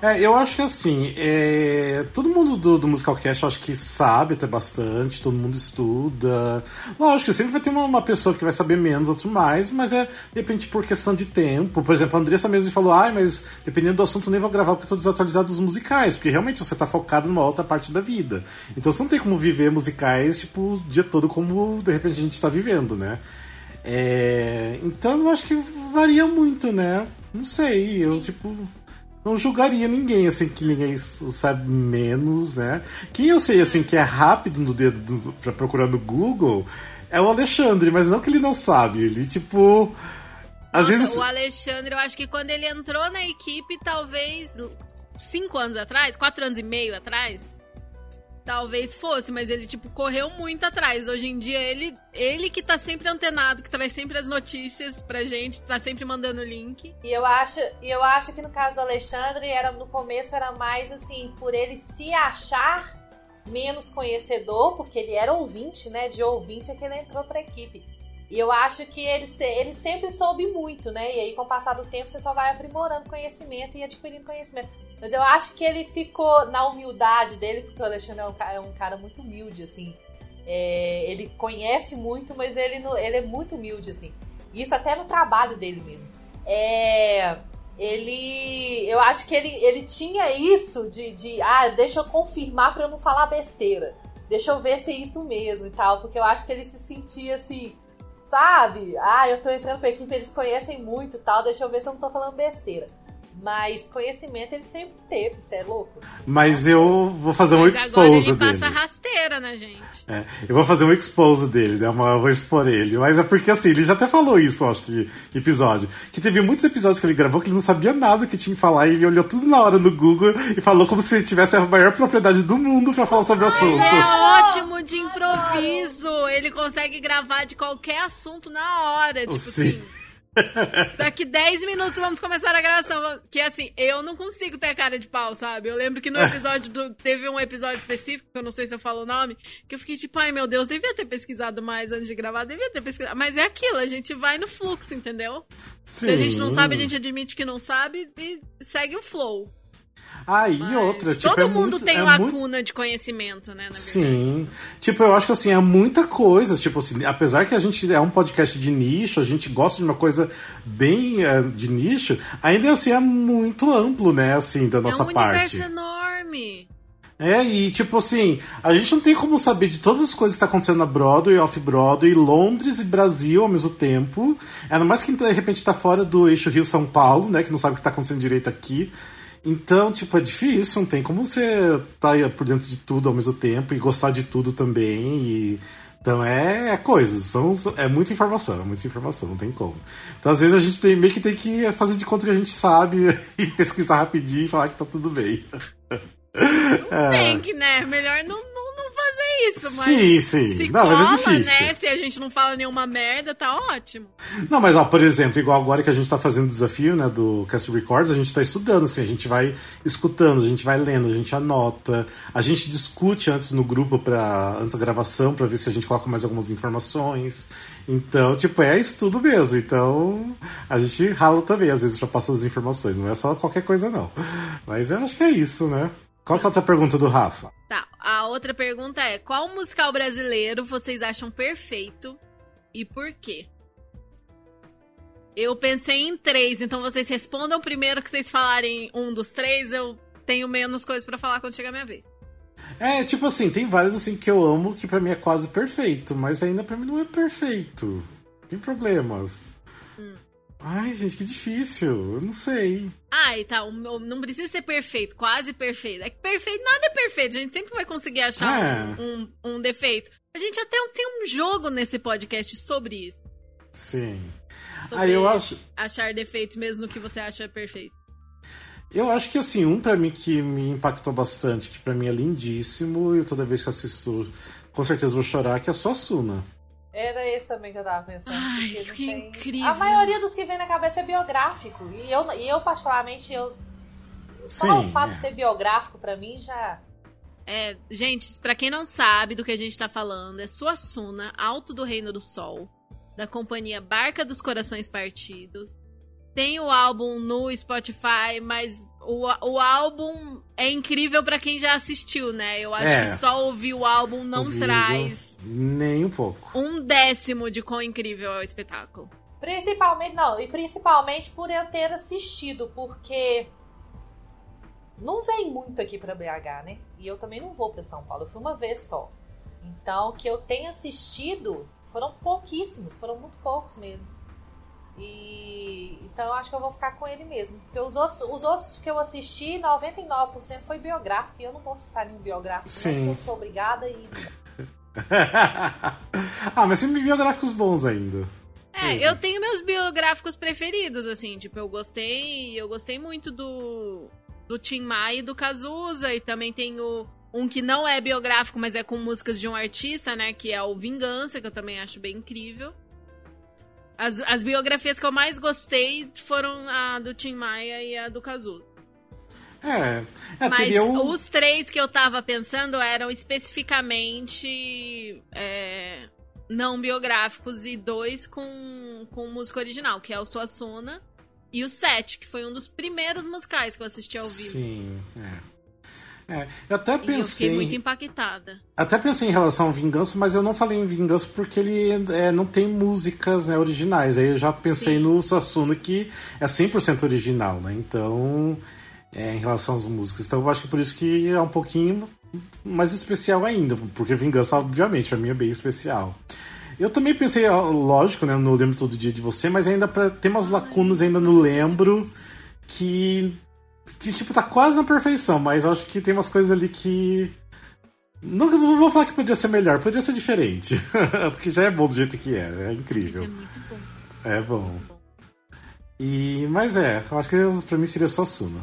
[0.00, 4.46] É, eu acho que assim, é, todo mundo do, do Musicalcast acho que sabe até
[4.48, 6.64] bastante, todo mundo estuda.
[6.98, 10.06] Lógico, sempre vai ter uma, uma pessoa que vai saber menos, outro mais, mas é,
[10.06, 11.82] de repente, por questão de tempo.
[11.82, 14.72] Por exemplo, a Andressa mesmo falou, ai, mas dependendo do assunto, eu nem vou gravar
[14.72, 18.00] porque eu tô desatualizado dos musicais, porque realmente você tá focado numa outra parte da
[18.00, 18.42] vida.
[18.76, 22.22] Então você não tem como viver musicais, tipo, o dia todo como de repente a
[22.22, 23.20] gente tá vivendo, né?
[23.84, 25.54] É, então eu acho que
[25.92, 27.06] varia muito, né?
[27.32, 28.56] Não sei, eu tipo
[29.24, 32.82] não julgaria ninguém, assim, que ninguém sabe menos, né?
[33.12, 36.66] Quem eu sei, assim, que é rápido no dedo do, pra procurar no Google
[37.08, 39.02] é o Alexandre, mas não que ele não sabe.
[39.02, 39.94] Ele, tipo.
[40.72, 41.16] Às Nossa, vezes.
[41.16, 44.56] o Alexandre, eu acho que quando ele entrou na equipe, talvez
[45.18, 47.60] cinco anos atrás, quatro anos e meio atrás,
[48.44, 51.06] talvez fosse, mas ele, tipo, correu muito atrás.
[51.08, 55.24] Hoje em dia, ele, ele que tá sempre antenado, que traz sempre as notícias pra
[55.24, 56.94] gente, tá sempre mandando link.
[57.02, 60.52] E eu acho, e eu acho que no caso do Alexandre, era, no começo era
[60.52, 63.00] mais assim, por ele se achar
[63.46, 66.08] menos conhecedor, porque ele era ouvinte, né?
[66.08, 67.84] De ouvinte é que ele entrou pra equipe.
[68.30, 71.14] E eu acho que ele, ele sempre soube muito, né?
[71.14, 74.70] E aí, com o passar do tempo, você só vai aprimorando conhecimento e adquirindo conhecimento.
[75.02, 78.60] Mas eu acho que ele ficou na humildade dele, porque o Alexandre é um, é
[78.60, 79.96] um cara muito humilde, assim.
[80.46, 84.14] É, ele conhece muito, mas ele, ele é muito humilde, assim.
[84.54, 86.08] Isso até no trabalho dele mesmo.
[86.46, 87.36] É,
[87.76, 88.88] ele.
[88.88, 91.42] Eu acho que ele, ele tinha isso de, de.
[91.42, 93.96] Ah, deixa eu confirmar pra eu não falar besteira.
[94.28, 96.00] Deixa eu ver se é isso mesmo e tal.
[96.00, 97.74] Porque eu acho que ele se sentia assim.
[98.30, 98.96] Sabe?
[98.98, 101.42] Ah, eu tô entrando pra equipe, eles conhecem muito e tal.
[101.42, 102.86] Deixa eu ver se eu não tô falando besteira.
[103.42, 106.00] Mas conhecimento ele sempre teve, você é louco?
[106.24, 108.52] Mas eu vou fazer um Mas expose ele dele.
[108.52, 109.82] passa rasteira na gente.
[110.06, 111.88] É, eu vou fazer um expose dele, né?
[111.88, 112.96] Uma, eu vou expor ele.
[112.96, 115.88] Mas é porque assim, ele já até falou isso, eu acho que episódio.
[116.12, 118.60] Que teve muitos episódios que ele gravou que ele não sabia nada que tinha que
[118.60, 121.56] falar e ele olhou tudo na hora no Google e falou como se ele tivesse
[121.56, 123.64] a maior propriedade do mundo pra falar sobre o assunto.
[123.64, 124.04] Ele é
[124.38, 126.28] ótimo de improviso.
[126.28, 129.26] Ele consegue gravar de qualquer assunto na hora.
[129.26, 129.68] Tipo Sim.
[129.68, 129.82] assim.
[130.96, 133.20] Daqui 10 minutos vamos começar a gravação.
[133.30, 135.68] Que assim, eu não consigo ter cara de pau, sabe?
[135.68, 136.94] Eu lembro que no episódio do.
[136.94, 139.36] Teve um episódio específico, que eu não sei se eu falo o nome,
[139.68, 142.70] que eu fiquei tipo, ai meu Deus, devia ter pesquisado mais antes de gravar, devia
[142.70, 143.16] ter pesquisado.
[143.16, 145.44] Mas é aquilo, a gente vai no fluxo, entendeu?
[145.84, 146.56] Se a gente não Sim.
[146.56, 149.52] sabe, a gente admite que não sabe e segue o flow.
[150.24, 153.54] Ah, e Mas outra, tipo, Todo é mundo muito, tem é lacuna muito- de conhecimento,
[153.54, 153.68] né?
[153.74, 154.46] Sim.
[154.78, 156.56] Tipo, eu acho que assim, é muita coisa.
[156.56, 159.84] Tipo assim, apesar que a gente é um podcast de nicho, a gente gosta de
[159.84, 160.30] uma coisa
[160.64, 165.12] bem eh, de nicho, ainda assim é muito amplo, né, assim, da nossa é um
[165.12, 165.56] parte.
[165.56, 166.68] universo enorme.
[167.18, 170.40] É, e tipo assim, a gente não tem como saber de todas as coisas que
[170.40, 174.36] tá acontecendo na Broadway, off-Broadway, Londres e Brasil ao mesmo tempo.
[174.68, 177.74] Ainda mais que de repente tá fora do eixo Rio-São Paulo, né, que não sabe
[177.74, 178.90] o que tá acontecendo direito aqui.
[179.44, 183.14] Então, tipo, é difícil, não tem como você estar tá por dentro de tudo ao
[183.14, 185.02] mesmo tempo e gostar de tudo também.
[185.24, 185.60] E...
[186.00, 189.76] Então é, é coisas, são, é muita informação, é muita informação, não tem como.
[190.18, 192.34] Então às vezes a gente tem, meio que tem que fazer de conta que a
[192.34, 195.44] gente sabe e pesquisar rapidinho e falar que tá tudo bem.
[196.90, 197.82] Não tem que, né?
[197.82, 198.51] Melhor não,
[199.48, 199.86] isso, mas.
[199.86, 200.56] Sim, sim.
[200.56, 201.66] Se não, cola, mas é difícil.
[201.66, 201.74] né?
[201.74, 204.06] Se a gente não fala nenhuma merda, tá ótimo.
[204.50, 207.08] Não, mas ó, por exemplo, igual agora que a gente tá fazendo o desafio, né,
[207.08, 210.78] do Cast Records, a gente tá estudando, assim, a gente vai escutando, a gente vai
[210.78, 215.46] lendo, a gente anota, a gente discute antes no grupo para antes da gravação para
[215.46, 217.46] ver se a gente coloca mais algumas informações.
[217.88, 219.56] Então, tipo, é estudo mesmo.
[219.56, 220.36] Então,
[220.68, 222.96] a gente rala também, às vezes, pra passar as informações.
[222.96, 224.10] Não é só qualquer coisa, não.
[224.66, 225.90] Mas eu acho que é isso, né?
[226.24, 227.50] Qual que é a outra pergunta do Rafa?
[227.72, 232.18] Tá, a outra pergunta é: qual musical brasileiro vocês acham perfeito
[232.74, 233.46] e por quê?
[235.34, 239.98] Eu pensei em três, então vocês respondam primeiro que vocês falarem um dos três, eu
[240.26, 242.04] tenho menos coisas para falar quando chegar a minha vez.
[242.78, 246.14] É, tipo assim, tem vários assim que eu amo que para mim é quase perfeito,
[246.14, 248.04] mas ainda para mim não é perfeito.
[248.50, 249.48] Tem problemas.
[250.64, 252.14] Ai, gente, que difícil.
[252.14, 252.90] Eu não sei.
[253.36, 253.68] E tá.
[253.70, 256.04] Não precisa ser perfeito, quase perfeito.
[256.04, 257.36] É que perfeito, nada é perfeito.
[257.36, 259.00] A gente sempre vai conseguir achar é.
[259.00, 260.10] um, um, um, defeito.
[260.34, 263.22] A gente até tem um jogo nesse podcast sobre isso.
[263.72, 264.20] Sim.
[264.88, 265.58] Sobre ah, eu acho.
[265.76, 267.94] Achar defeitos mesmo no que você acha perfeito.
[268.94, 272.12] Eu acho que assim, um para mim que me impactou bastante, que para mim é
[272.12, 274.30] lindíssimo, e toda vez que assisto,
[274.70, 276.44] com certeza vou chorar, que é só a Suna.
[276.92, 278.36] Era esse também que eu tava pensando.
[278.36, 279.28] Ai, que tem...
[279.28, 279.66] incrível.
[279.66, 281.88] A maioria dos que vem na cabeça é biográfico.
[281.88, 283.56] E eu, e eu particularmente, eu.
[284.46, 285.14] Só Sim, o fato é.
[285.14, 286.80] de ser biográfico, para mim, já.
[287.46, 291.72] É, gente, para quem não sabe do que a gente tá falando, é Suassuna, Alto
[291.72, 292.68] do Reino do Sol,
[293.16, 295.78] da companhia Barca dos Corações Partidos.
[296.34, 302.32] Tem o álbum no Spotify, mas o, o álbum é incrível para quem já assistiu,
[302.32, 302.60] né?
[302.60, 303.10] Eu acho é.
[303.10, 305.38] que só ouvir o álbum não Ouvido, traz.
[305.42, 306.56] Nem um pouco.
[306.56, 309.10] Um décimo de quão incrível é o espetáculo.
[309.40, 313.48] Principalmente, não, e principalmente por eu ter assistido, porque
[314.98, 316.78] não vem muito aqui para BH, né?
[316.98, 319.10] E eu também não vou para São Paulo, eu fui uma vez só.
[319.64, 324.08] Então, que eu tenho assistido foram pouquíssimos, foram muito poucos mesmo.
[324.98, 327.58] E então eu acho que eu vou ficar com ele mesmo.
[327.60, 331.40] Porque os outros, os outros que eu assisti, 99% foi biográfico.
[331.40, 333.06] E eu não vou citar nenhum biográfico, Sim.
[333.06, 334.08] Né, eu sou obrigada e.
[336.54, 338.28] ah, mas sempre biográficos bons ainda.
[338.74, 342.58] É, eu tenho meus biográficos preferidos, assim, tipo, eu gostei.
[342.58, 344.08] Eu gostei muito do.
[344.46, 346.12] Do Tim Maia e do Cazuza.
[346.12, 350.14] E também tenho um que não é biográfico, mas é com músicas de um artista,
[350.14, 350.34] né?
[350.34, 352.74] Que é o Vingança, que eu também acho bem incrível.
[353.96, 358.20] As, as biografias que eu mais gostei foram a do Tim Maia e a do
[358.20, 358.64] Cazuza.
[359.62, 360.04] É,
[360.44, 361.06] é Mas um...
[361.06, 366.08] os três que eu tava pensando eram especificamente é,
[366.48, 371.00] não biográficos e dois com, com música original, que é o Suassuna
[371.52, 374.52] e o Sete, que foi um dos primeiros musicais que eu assisti ao vivo.
[374.52, 375.51] Sim, é.
[376.28, 377.18] É, eu até pensei.
[377.18, 378.60] eu fiquei muito impactada.
[378.76, 382.30] Até pensei em relação ao Vingança, mas eu não falei em Vingança porque ele é,
[382.30, 384.16] não tem músicas né, originais.
[384.16, 385.02] Aí eu já pensei Sim.
[385.02, 387.74] no Sassuno que é 100% original, né?
[387.74, 388.56] Então,
[389.14, 390.26] é, em relação às músicas.
[390.26, 392.08] Então eu acho que por isso que é um pouquinho
[392.64, 396.18] mais especial ainda, porque Vingança, obviamente, pra mim é bem especial.
[396.78, 400.28] Eu também pensei, lógico, né, no Lembro Todo Dia de Você, mas ainda para ter
[400.28, 402.10] umas lacunas ainda no Lembro
[402.66, 403.36] que
[403.98, 407.32] que, tipo, tá quase na perfeição, mas eu acho que tem umas coisas ali que.
[408.22, 410.80] Não, não vou falar que poderia ser melhor, poderia ser diferente.
[411.32, 413.24] Porque já é bom do jeito que é, é incrível.
[413.24, 413.78] É muito bom.
[414.24, 414.80] É bom.
[415.98, 417.36] E, mas é, eu acho que
[417.68, 418.60] pra mim seria só Suna.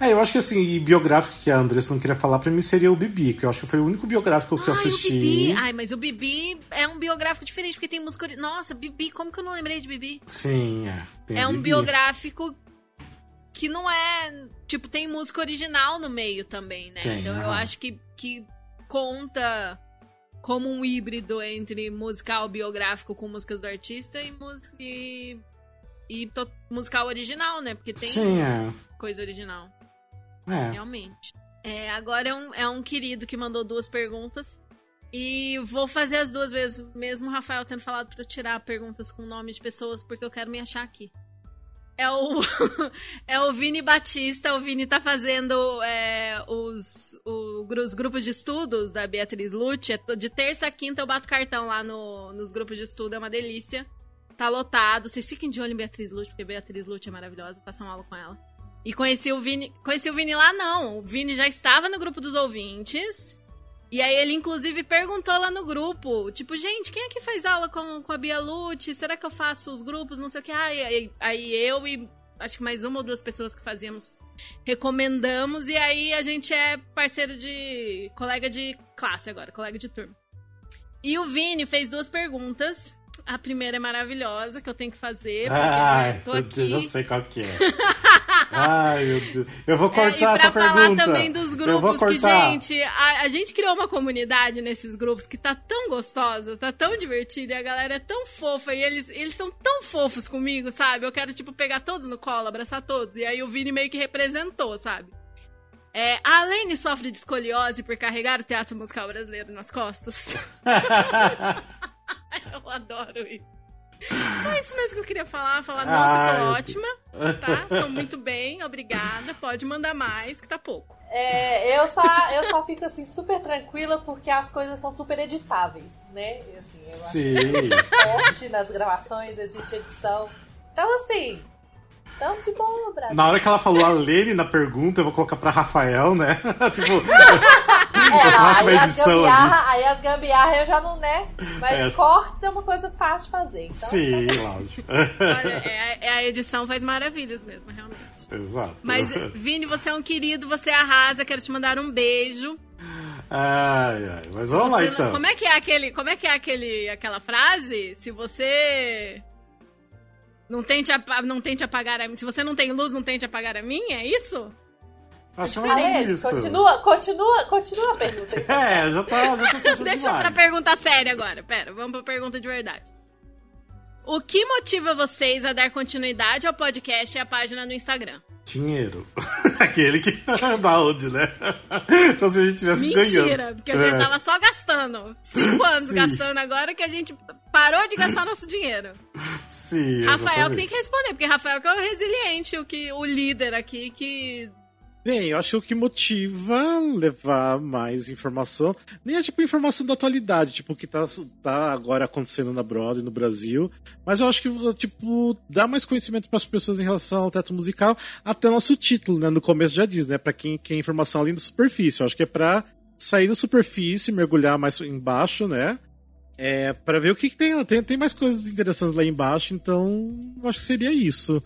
[0.00, 2.60] É, eu acho que assim, e biográfico que a Andressa não queria falar, pra mim
[2.60, 5.08] seria o Bibi, que eu acho que foi o único biográfico que Ai, eu assisti.
[5.08, 5.54] O Bibi.
[5.56, 8.28] Ai, mas o Bibi é um biográfico diferente, porque tem música.
[8.36, 10.20] Nossa, Bibi, como que eu não lembrei de Bibi?
[10.26, 11.40] Sim, é.
[11.40, 11.62] é um Bibi.
[11.62, 12.54] biográfico
[13.56, 14.48] que não é.
[14.68, 17.00] Tipo, tem música original no meio também, né?
[17.00, 18.44] Tem, então eu acho que, que
[18.86, 19.80] conta
[20.42, 24.76] como um híbrido entre musical biográfico com músicas do artista e música.
[24.78, 25.40] E,
[26.06, 27.74] e to, musical original, né?
[27.74, 28.70] Porque tem Sim, é.
[28.98, 29.70] coisa original.
[30.46, 30.72] É.
[30.72, 31.32] Realmente.
[31.64, 34.60] É, agora é um, é um querido que mandou duas perguntas.
[35.10, 39.22] E vou fazer as duas vezes, mesmo o Rafael tendo falado para tirar perguntas com
[39.22, 41.10] nomes de pessoas, porque eu quero me achar aqui
[41.98, 42.40] é o,
[43.26, 44.54] é o Vini Batista.
[44.54, 49.92] O Vini tá fazendo é, os, o, os grupos de estudos da Beatriz Lute.
[49.92, 53.18] É de terça a quinta eu bato cartão lá no, nos grupos de estudo, é
[53.18, 53.86] uma delícia.
[54.36, 55.08] Tá lotado.
[55.08, 57.60] Vocês fiquem de olho em Beatriz Lute, porque Beatriz Lute é maravilhosa.
[57.64, 58.38] Façam aula com ela.
[58.84, 59.72] E conheci o Vini.
[59.82, 60.98] Conheci o Vini lá, não.
[60.98, 63.40] O Vini já estava no grupo dos ouvintes.
[63.90, 67.68] E aí ele, inclusive, perguntou lá no grupo, tipo, gente, quem é que faz aula
[67.68, 68.94] com, com a Bia Lute?
[68.94, 70.18] Será que eu faço os grupos?
[70.18, 70.50] Não sei o que.
[70.50, 74.18] Ah, aí, aí eu e acho que mais uma ou duas pessoas que fazíamos
[74.64, 75.68] recomendamos.
[75.68, 78.10] E aí a gente é parceiro de.
[78.16, 80.14] colega de classe agora, colega de turma.
[81.02, 82.94] E o Vini fez duas perguntas.
[83.24, 85.48] A primeira é maravilhosa, que eu tenho que fazer.
[85.48, 86.70] Porque Ai, eu tô aqui.
[86.70, 87.44] Eu sei qual que é.
[88.52, 89.46] Ai, meu Deus.
[89.66, 91.04] Eu vou É, cortar e pra essa falar pergunta.
[91.04, 95.54] também dos grupos que, gente, a, a gente criou uma comunidade nesses grupos que tá
[95.54, 99.50] tão gostosa, tá tão divertida, e a galera é tão fofa, e eles, eles são
[99.50, 101.04] tão fofos comigo, sabe?
[101.06, 103.16] Eu quero, tipo, pegar todos no colo, abraçar todos.
[103.16, 105.08] E aí o Vini meio que representou, sabe?
[105.92, 110.36] É, a Alene sofre de escoliose por carregar o teatro musical brasileiro nas costas.
[112.52, 113.55] Eu adoro isso.
[114.42, 115.62] Só isso mesmo que eu queria falar.
[115.62, 116.88] Falar, não, que eu Ai, tô eu- ótima,
[117.40, 117.80] tá?
[117.82, 119.34] Tô muito bem, obrigada.
[119.40, 120.94] Pode mandar mais, que tá pouco.
[121.10, 125.92] É, eu, só, eu só fico assim super tranquila porque as coisas são super editáveis,
[126.12, 126.40] né?
[126.58, 127.34] Assim, eu acho Sim.
[128.12, 130.28] corte nas gravações, existe edição.
[130.72, 131.42] Então, assim,
[132.18, 133.14] tamo de boa, Brasil.
[133.16, 136.40] Na hora que ela falou a Lene na pergunta, eu vou colocar pra Rafael, né?
[136.74, 137.00] tipo,
[138.06, 141.28] É, faço aí, as edição gambiarra, aí as gambiarra eu já não, né?
[141.60, 141.90] Mas É.
[141.90, 143.66] cortes é uma coisa fácil de fazer.
[143.66, 144.84] Então, sim, lógico.
[144.88, 148.00] Olha, é, é a edição faz maravilhas mesmo, realmente.
[148.30, 148.76] Exato.
[148.82, 152.58] Mas, Vini, você é um querido, você arrasa, quero te mandar um beijo.
[153.28, 154.22] Ai, ai.
[154.34, 155.10] Mas vamos lá Você então.
[155.10, 157.94] Como é que é aquele, como é que é aquele, aquela frase?
[157.96, 159.22] Se você
[160.48, 160.92] não tente,
[161.24, 163.98] não tente apagar a mim, se você não tem luz, não tente apagar a minha,
[163.98, 164.52] é isso?
[165.36, 166.28] Acho menos isso.
[166.28, 168.40] continua, continua, continua a pergunta.
[168.40, 168.56] então.
[168.62, 170.18] É, já tá, já tá Deixa demais.
[170.22, 171.42] pra pergunta séria agora.
[171.42, 172.94] Pera, vamos pra pergunta de verdade.
[174.06, 178.20] O que motiva vocês a dar continuidade ao podcast e à página no Instagram?
[178.44, 179.04] Dinheiro.
[179.58, 180.12] Aquele que
[180.62, 181.26] da onde, né?
[182.18, 182.96] Como se a gente tivesse ganhando.
[183.24, 183.98] Mentira, porque a gente É.
[183.98, 185.16] tava só gastando.
[185.20, 185.94] Cinco anos Sim.
[185.96, 187.16] gastando agora que a gente
[187.52, 188.90] parou de gastar nosso dinheiro.
[189.50, 190.56] Sim, Rafael que exatamente.
[190.58, 194.48] tem que responder, porque Rafael que é o resiliente, o, que, o líder aqui que.
[195.06, 199.92] Bem, eu acho que o que motiva levar mais informação, nem é tipo informação da
[199.92, 201.06] atualidade, tipo o que tá,
[201.40, 203.70] tá agora acontecendo na Broadway no Brasil,
[204.04, 207.54] mas eu acho que tipo dá mais conhecimento para as pessoas em relação ao teto
[207.54, 211.34] musical, até nosso título, né, no começo já diz, né, para quem quer informação além
[211.34, 212.00] da superfície.
[212.00, 212.64] Eu acho que é para
[212.98, 215.78] sair da superfície, mergulhar mais embaixo, né?
[216.36, 217.80] É, para ver o que, que tem, tem.
[217.80, 221.40] Tem mais coisas interessantes lá embaixo, então eu acho que seria isso.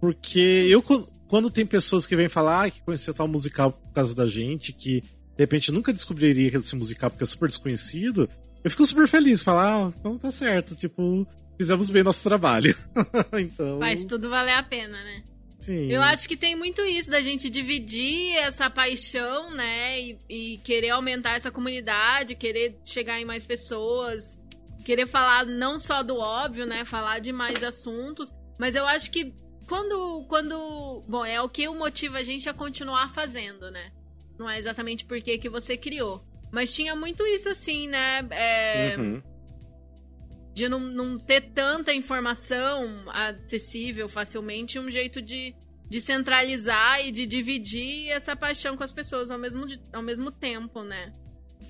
[0.00, 0.82] Porque eu,
[1.28, 4.72] quando tem pessoas que vêm falar ah, que conheceu tal musical por causa da gente,
[4.72, 8.28] que de repente nunca descobriria esse musical porque é super desconhecido,
[8.64, 9.42] eu fico super feliz.
[9.42, 12.76] Falar, ah, então tá certo, tipo, fizemos bem nosso trabalho.
[13.38, 13.78] então.
[13.78, 15.22] Faz tudo valer a pena, né?
[15.60, 15.90] Sim.
[15.90, 20.00] Eu acho que tem muito isso da gente dividir essa paixão, né?
[20.00, 24.38] E, e querer aumentar essa comunidade, querer chegar em mais pessoas,
[24.84, 26.84] querer falar não só do óbvio, né?
[26.84, 28.32] Falar de mais assuntos.
[28.58, 29.34] Mas eu acho que
[29.66, 30.24] quando.
[30.28, 33.92] quando bom, é o que motiva a gente a continuar fazendo, né?
[34.38, 36.24] Não é exatamente porque que você criou.
[36.52, 38.26] Mas tinha muito isso assim, né?
[38.30, 39.22] É, Uhum.
[40.54, 45.54] de não, não ter tanta informação acessível facilmente, um jeito de,
[45.88, 50.82] de centralizar e de dividir essa paixão com as pessoas ao mesmo, ao mesmo tempo,
[50.82, 51.12] né?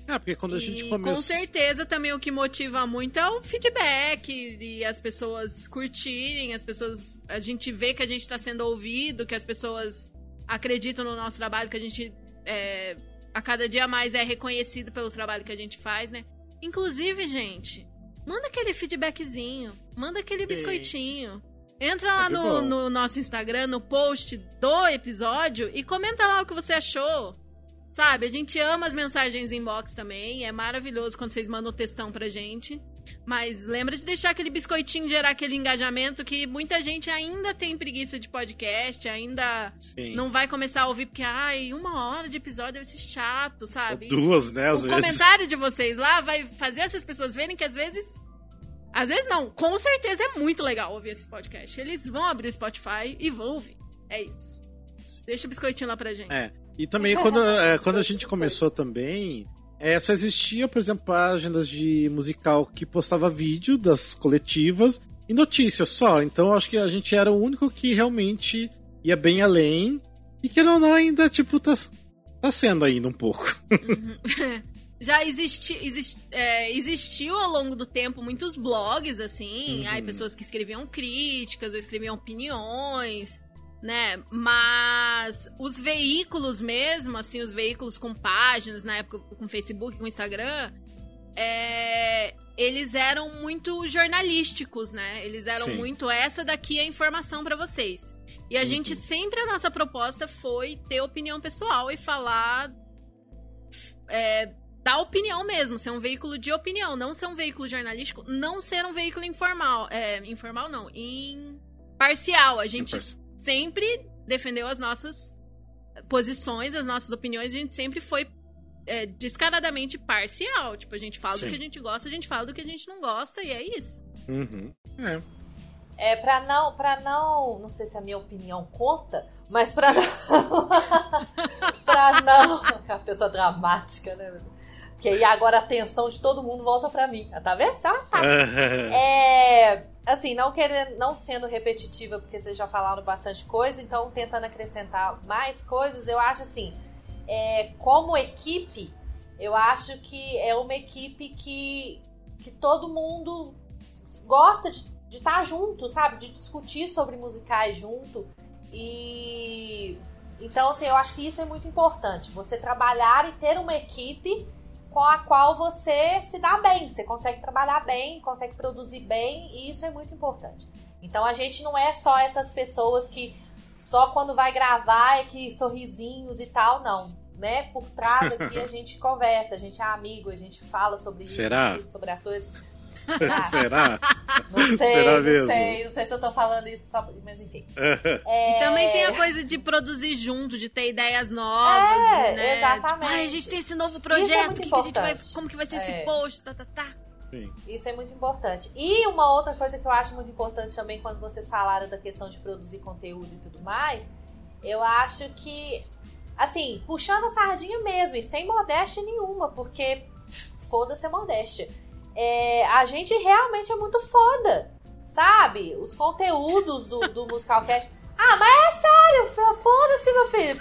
[0.07, 1.21] É, porque quando a gente com começou.
[1.21, 7.21] certeza também o que motiva muito é o feedback e as pessoas curtirem, as pessoas.
[7.27, 10.09] A gente vê que a gente está sendo ouvido, que as pessoas
[10.47, 12.13] acreditam no nosso trabalho, que a gente
[12.45, 12.95] é,
[13.33, 16.23] a cada dia mais é reconhecido pelo trabalho que a gente faz, né?
[16.61, 17.85] Inclusive, gente,
[18.25, 21.43] manda aquele feedbackzinho, manda aquele biscoitinho.
[21.79, 26.45] Entra lá de no, no nosso Instagram, no post do episódio e comenta lá o
[26.45, 27.35] que você achou.
[27.97, 30.45] Sabe, a gente ama as mensagens inbox também.
[30.45, 32.79] É maravilhoso quando vocês mandam textão pra gente.
[33.25, 38.19] Mas lembra de deixar aquele biscoitinho gerar aquele engajamento que muita gente ainda tem preguiça
[38.19, 40.13] de podcast, ainda Sim.
[40.13, 44.09] não vai começar a ouvir porque, ai, uma hora de episódio deve ser chato, sabe?
[44.09, 44.69] Duas, né?
[44.69, 44.95] Às o vezes.
[44.95, 48.21] comentário de vocês lá vai fazer essas pessoas verem que às vezes.
[48.93, 51.75] Às vezes não, com certeza é muito legal ouvir esses podcasts.
[51.79, 53.75] Eles vão abrir o Spotify e vão ouvir.
[54.07, 54.61] É isso.
[55.25, 56.31] Deixa o biscoitinho lá pra gente.
[56.31, 56.53] É.
[56.77, 59.47] E também quando, é, quando a gente começou também,
[59.79, 65.89] é, só existia, por exemplo, páginas de musical que postava vídeo das coletivas e notícias
[65.89, 66.21] só.
[66.21, 68.69] Então acho que a gente era o único que realmente
[69.03, 70.01] ia bem além.
[70.43, 71.75] E que não ainda, tipo, tá,
[72.41, 73.43] tá sendo ainda um pouco.
[74.99, 79.87] Já existi, exist- é, existiu ao longo do tempo muitos blogs, assim, Uhum.
[79.89, 83.39] ai, pessoas que escreviam críticas ou escreviam opiniões.
[83.81, 84.21] Né?
[84.31, 90.71] Mas os veículos mesmo, assim, os veículos com páginas, na época com Facebook, com Instagram,
[91.35, 95.23] é, eles eram muito jornalísticos, né?
[95.25, 95.75] Eles eram Sim.
[95.75, 98.17] muito essa daqui é a informação pra vocês.
[98.49, 102.71] E a gente sempre a nossa proposta foi ter opinião pessoal e falar
[104.07, 104.51] é,
[104.83, 108.85] da opinião mesmo, ser um veículo de opinião, não ser um veículo jornalístico, não ser
[108.85, 112.59] um veículo informal, é, informal não, imparcial.
[112.59, 112.97] A gente
[113.37, 113.85] sempre
[114.25, 115.33] defendeu as nossas
[116.09, 118.27] posições, as nossas opiniões, a gente sempre foi
[118.85, 120.75] é, descaradamente parcial.
[120.75, 121.45] Tipo, a gente fala Sim.
[121.45, 123.51] do que a gente gosta, a gente fala do que a gente não gosta, e
[123.51, 124.01] é isso.
[124.27, 124.73] Uhum.
[124.99, 125.21] É.
[125.97, 130.03] É, pra não, pra não, não sei se a minha opinião conta, mas pra não,
[131.83, 134.39] pra não, a pessoa dramática, né?
[134.91, 137.77] Porque aí agora a atenção de todo mundo volta pra mim, tá vendo?
[137.77, 138.47] Isso é uma tática.
[138.93, 144.45] É, assim, não querendo, não sendo repetitiva, porque vocês já falaram bastante coisa, então tentando
[144.45, 146.73] acrescentar mais coisas, eu acho assim,
[147.27, 148.93] é, como equipe,
[149.39, 152.01] eu acho que é uma equipe que,
[152.39, 153.53] que todo mundo
[154.25, 156.17] gosta de estar junto, sabe?
[156.17, 158.25] De discutir sobre musicais junto.
[158.71, 159.97] E
[160.39, 162.31] então, assim, eu acho que isso é muito importante.
[162.31, 164.47] Você trabalhar e ter uma equipe
[164.97, 166.89] com a qual você se dá bem.
[166.89, 170.67] Você consegue trabalhar bem, consegue produzir bem, e isso é muito importante.
[171.03, 173.39] Então a gente não é só essas pessoas que
[173.77, 177.15] só quando vai gravar é que sorrisinhos e tal, não.
[177.37, 177.69] Né?
[177.71, 181.35] Por trás aqui a gente conversa, a gente é amigo, a gente fala sobre isso,
[181.35, 181.77] Será?
[181.87, 182.51] sobre as coisas.
[183.49, 183.99] Será?
[184.51, 185.47] Não sei, Será não mesmo?
[185.47, 187.65] sei, não sei se eu tô falando isso só, mas enfim.
[187.75, 192.57] E também tem a coisa de produzir junto, de ter ideias novas, É, né?
[192.57, 192.93] exatamente.
[192.93, 194.81] Tipo, "Ai, a gente tem esse novo Isso é projeto, muito o que, que a
[194.81, 195.33] gente vai, importante.
[195.33, 195.79] como que vai ser É.
[195.79, 196.87] esse post, tá, tá, tá.
[197.29, 197.51] Sim.
[197.67, 198.71] Isso é muito importante.
[198.75, 202.29] E uma outra coisa que eu acho muito importante também quando vocês falaram da questão
[202.29, 204.09] de produzir conteúdo e tudo mais,
[204.63, 205.83] eu acho que,
[206.37, 210.03] assim, puxando a sardinha mesmo, e sem modéstia nenhuma, porque
[210.69, 211.67] foda-se a modéstia.
[212.19, 214.71] É, a gente realmente é muito foda,
[215.05, 215.75] sabe?
[215.79, 217.87] Os conteúdos do, do Musicalcast.
[218.17, 220.59] Ah, mas é sério, foda-se, meu filho.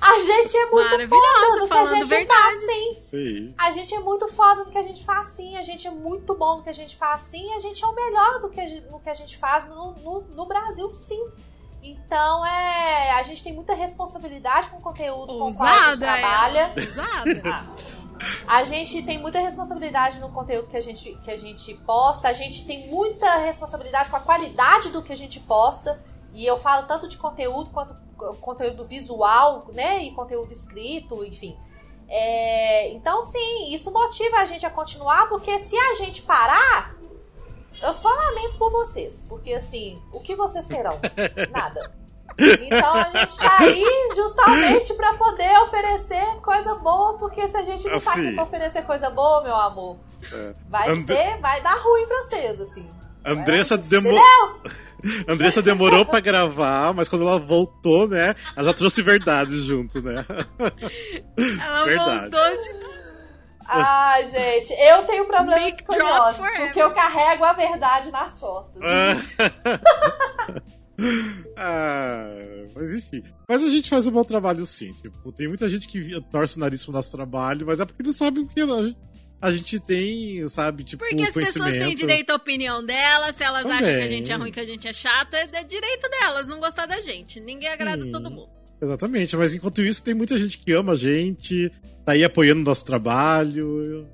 [0.00, 2.64] A gente é muito foda no que a falando gente verdades.
[2.64, 2.98] faz, sim.
[3.00, 3.54] Sim.
[3.56, 6.34] A gente é muito foda no que a gente faz sim, a gente é muito
[6.34, 8.68] bom no que a gente faz sim, a gente é o melhor do que a
[8.68, 11.26] gente, no que a gente faz no, no, no Brasil sim.
[11.82, 13.12] Então é.
[13.12, 16.58] A gente tem muita responsabilidade com o conteúdo com o qual a gente Ousada trabalha.
[16.58, 17.88] ela, Ousada.
[18.46, 22.32] A gente tem muita responsabilidade no conteúdo que a, gente, que a gente posta, a
[22.32, 26.02] gente tem muita responsabilidade com a qualidade do que a gente posta.
[26.32, 27.96] E eu falo tanto de conteúdo quanto
[28.40, 30.02] conteúdo visual, né?
[30.02, 31.56] E conteúdo escrito, enfim.
[32.08, 36.96] É, então, sim, isso motiva a gente a continuar, porque se a gente parar,
[37.82, 39.24] eu só lamento por vocês.
[39.28, 40.98] Porque, assim, o que vocês terão?
[41.52, 41.97] Nada.
[42.38, 43.84] Então a gente tá aí
[44.14, 48.26] justamente pra poder oferecer coisa boa, porque se a gente não tá Assim.
[48.26, 49.96] aqui pra oferecer coisa boa, meu amor,
[50.32, 50.52] É.
[50.68, 52.88] vai And- ser, vai dar ruim pra vocês, assim.
[53.24, 54.08] Andressa, É, demo...
[55.28, 58.34] Andressa demorou pra gravar, mas quando ela voltou, né?
[58.56, 60.24] Ela já trouxe verdade junto, né?
[61.38, 62.30] Ela Verdade.
[62.30, 62.88] voltou, tipo,
[63.70, 66.62] Ai, gente, eu tenho problema Mic de drop escoliose, forever.
[66.66, 68.80] porque eu carrego a verdade nas costas.
[71.56, 72.28] Ah,
[72.74, 73.22] mas enfim.
[73.48, 74.92] Mas a gente faz um bom trabalho sim.
[74.92, 78.16] Tipo, tem muita gente que torce o nariz pro nosso trabalho, mas é porque eles
[78.16, 78.96] sabem que a gente,
[79.40, 83.66] a gente tem, sabe, tipo, porque as pessoas têm direito à opinião delas, se elas
[83.66, 84.10] acham que a Também.
[84.10, 87.00] gente é ruim, que a gente é chato, é, é direito delas não gostar da
[87.00, 87.40] gente.
[87.40, 88.12] Ninguém agrada Sim.
[88.12, 88.50] todo mundo.
[88.80, 91.72] Exatamente, mas enquanto isso, tem muita gente que ama a gente,
[92.04, 94.06] tá aí apoiando o nosso trabalho.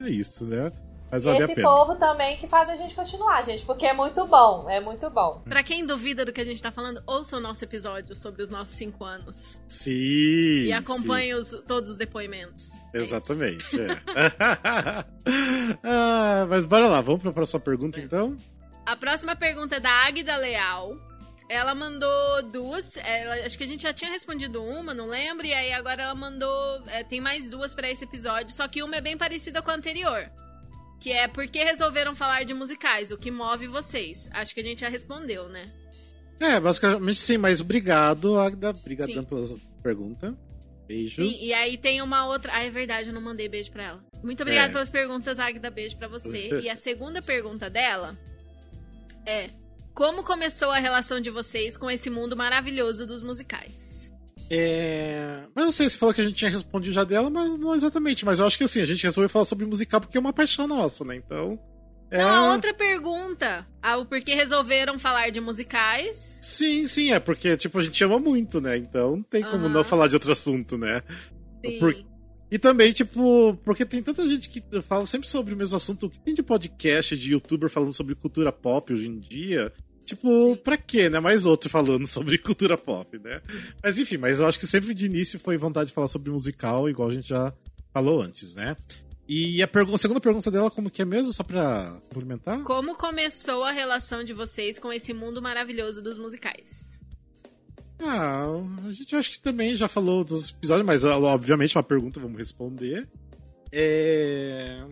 [0.00, 0.70] É, é isso, né?
[1.14, 1.68] Mas E vale a esse pena.
[1.68, 5.42] povo também que faz a gente continuar, gente, porque é muito bom, é muito bom.
[5.48, 8.48] Pra quem duvida do que a gente tá falando, ouça o nosso episódio sobre os
[8.48, 9.56] nossos cinco anos.
[9.68, 10.62] Sim.
[10.64, 12.64] E acompanhe os- todos os depoimentos.
[12.64, 13.64] sim, exatamente.
[13.80, 15.04] é.
[15.84, 18.36] Ah, mas bora lá, vamos pra próxima pergunta então?
[18.84, 20.96] A próxima pergunta é da Águida Leal.
[21.48, 22.96] Ela mandou duas.
[22.96, 25.46] ela- acho que a gente já tinha respondido uma, não lembro.
[25.46, 26.82] E aí agora ela mandou.
[26.88, 29.74] é, tem mais duas pra esse episódio, só que uma é bem parecida com a
[29.74, 30.28] anterior.
[31.04, 33.10] Que é por que resolveram falar de musicais?
[33.10, 34.26] O que move vocês?
[34.32, 35.70] Acho que a gente já respondeu, né?
[36.40, 38.70] É, basicamente sim, mas obrigado, Agda.
[38.70, 39.24] Obrigadão Sim.
[39.24, 40.34] pela pergunta.
[40.88, 41.20] Beijo.
[41.20, 42.52] E, e aí tem uma outra.
[42.54, 44.04] Ah, é verdade, eu não mandei beijo pra ela.
[44.22, 44.72] Muito obrigada É.
[44.72, 45.70] pelas perguntas, Águida.
[45.70, 46.48] Beijo pra você.
[46.62, 48.16] e a segunda pergunta dela
[49.26, 49.50] é:
[49.92, 54.10] Como começou a relação de vocês com esse mundo maravilhoso dos musicais?
[54.50, 55.40] É...
[55.54, 58.24] Mas não sei se falou que a gente tinha respondido já dela, mas não exatamente.
[58.24, 60.66] Mas eu acho que assim, a gente resolveu falar sobre musical porque é uma paixão
[60.66, 61.16] nossa, né?
[61.16, 61.58] Então,
[62.10, 62.18] É...
[62.18, 63.66] Não, a outra pergunta.
[63.82, 66.38] Ah, o porquê resolveram falar de musicais?
[66.42, 68.76] Sim, sim, é porque, tipo, a gente ama muito, né?
[68.76, 69.68] Então não tem como Aham.
[69.70, 71.02] não falar de outro assunto, né?
[71.64, 71.78] Sim.
[71.78, 71.96] Por-
[72.50, 76.06] E também, tipo, porque tem tanta gente que fala sempre sobre o mesmo assunto.
[76.06, 79.72] O que tem de podcast, de youtuber falando sobre cultura pop hoje em dia?
[80.04, 81.18] Tipo, pra quê, né?
[81.20, 83.40] Mais outro falando sobre cultura pop, né?
[83.82, 86.88] Mas enfim, mas eu acho que sempre de início foi vontade de falar sobre musical,
[86.88, 87.52] igual a gente já
[87.92, 88.76] falou antes, né?
[89.26, 91.32] E a, pergu- a segunda pergunta dela, como que é mesmo?
[91.32, 92.60] Só pra complementar?
[92.62, 97.00] Como começou a relação de vocês com esse mundo maravilhoso dos musicais?
[98.00, 98.44] Ah,
[98.86, 103.08] a gente acho que também já falou dos episódios, mas obviamente uma pergunta, vamos responder.
[103.72, 104.84] É.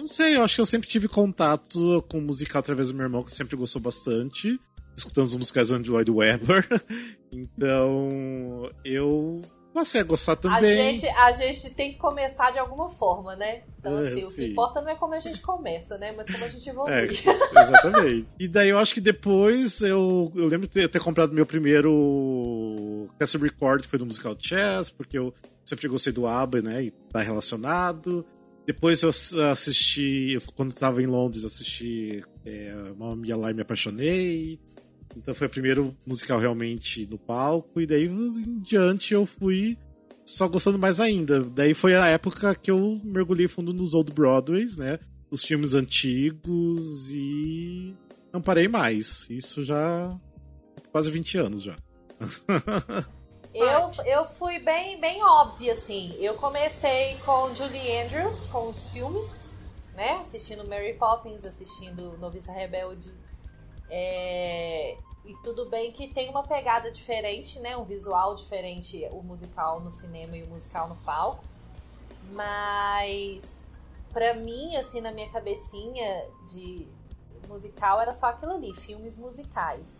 [0.00, 3.22] Não sei, eu acho que eu sempre tive contato com musical através do meu irmão,
[3.22, 4.58] que sempre gostou bastante,
[4.96, 6.66] escutando os musicais Andrew Lloyd Webber.
[7.32, 9.40] Então, eu
[9.72, 10.96] passei a gostar A também.
[10.96, 13.62] gente, a gente tem que começar de alguma forma, né?
[13.78, 16.12] Então, É, assim, o que importa não é como a gente começa, né?
[16.16, 16.92] Mas como a gente evolui.
[16.92, 18.26] É, exatamente.
[18.36, 23.06] E daí eu acho que depois eu, eu lembro de ter, ter comprado meu primeiro
[23.16, 25.32] cassette record, que foi do musical Chess, porque eu
[25.64, 26.82] sempre gostei do ABBA, né?
[26.82, 28.26] E tá relacionado.
[28.66, 33.62] Depois eu ass- assisti, quando tava em Londres, assisti é, Mamma Mia lá e me
[33.62, 34.60] apaixonei.
[35.16, 37.80] Então foi o primeiro musical realmente no palco.
[37.80, 39.76] E daí em diante eu fui
[40.24, 41.42] só gostando mais ainda.
[41.42, 44.98] Daí foi a época que eu mergulhei fundo nos Old Broadways, né?
[45.30, 47.94] Os filmes antigos e
[48.32, 49.26] não parei mais.
[49.28, 50.16] Isso já
[50.92, 51.76] quase 20 anos já.
[53.52, 56.14] Eu, eu fui bem, bem óbvia, assim.
[56.18, 59.50] Eu comecei com Julie Andrews, com os filmes,
[59.94, 60.12] né?
[60.20, 63.12] Assistindo Mary Poppins, assistindo Noviça Rebelde.
[63.90, 67.76] É, E tudo bem que tem uma pegada diferente, né?
[67.76, 71.44] Um visual diferente, o musical no cinema e o musical no palco.
[72.30, 73.64] Mas,
[74.12, 76.86] pra mim, assim, na minha cabecinha de
[77.48, 79.98] musical era só aquilo ali, filmes musicais.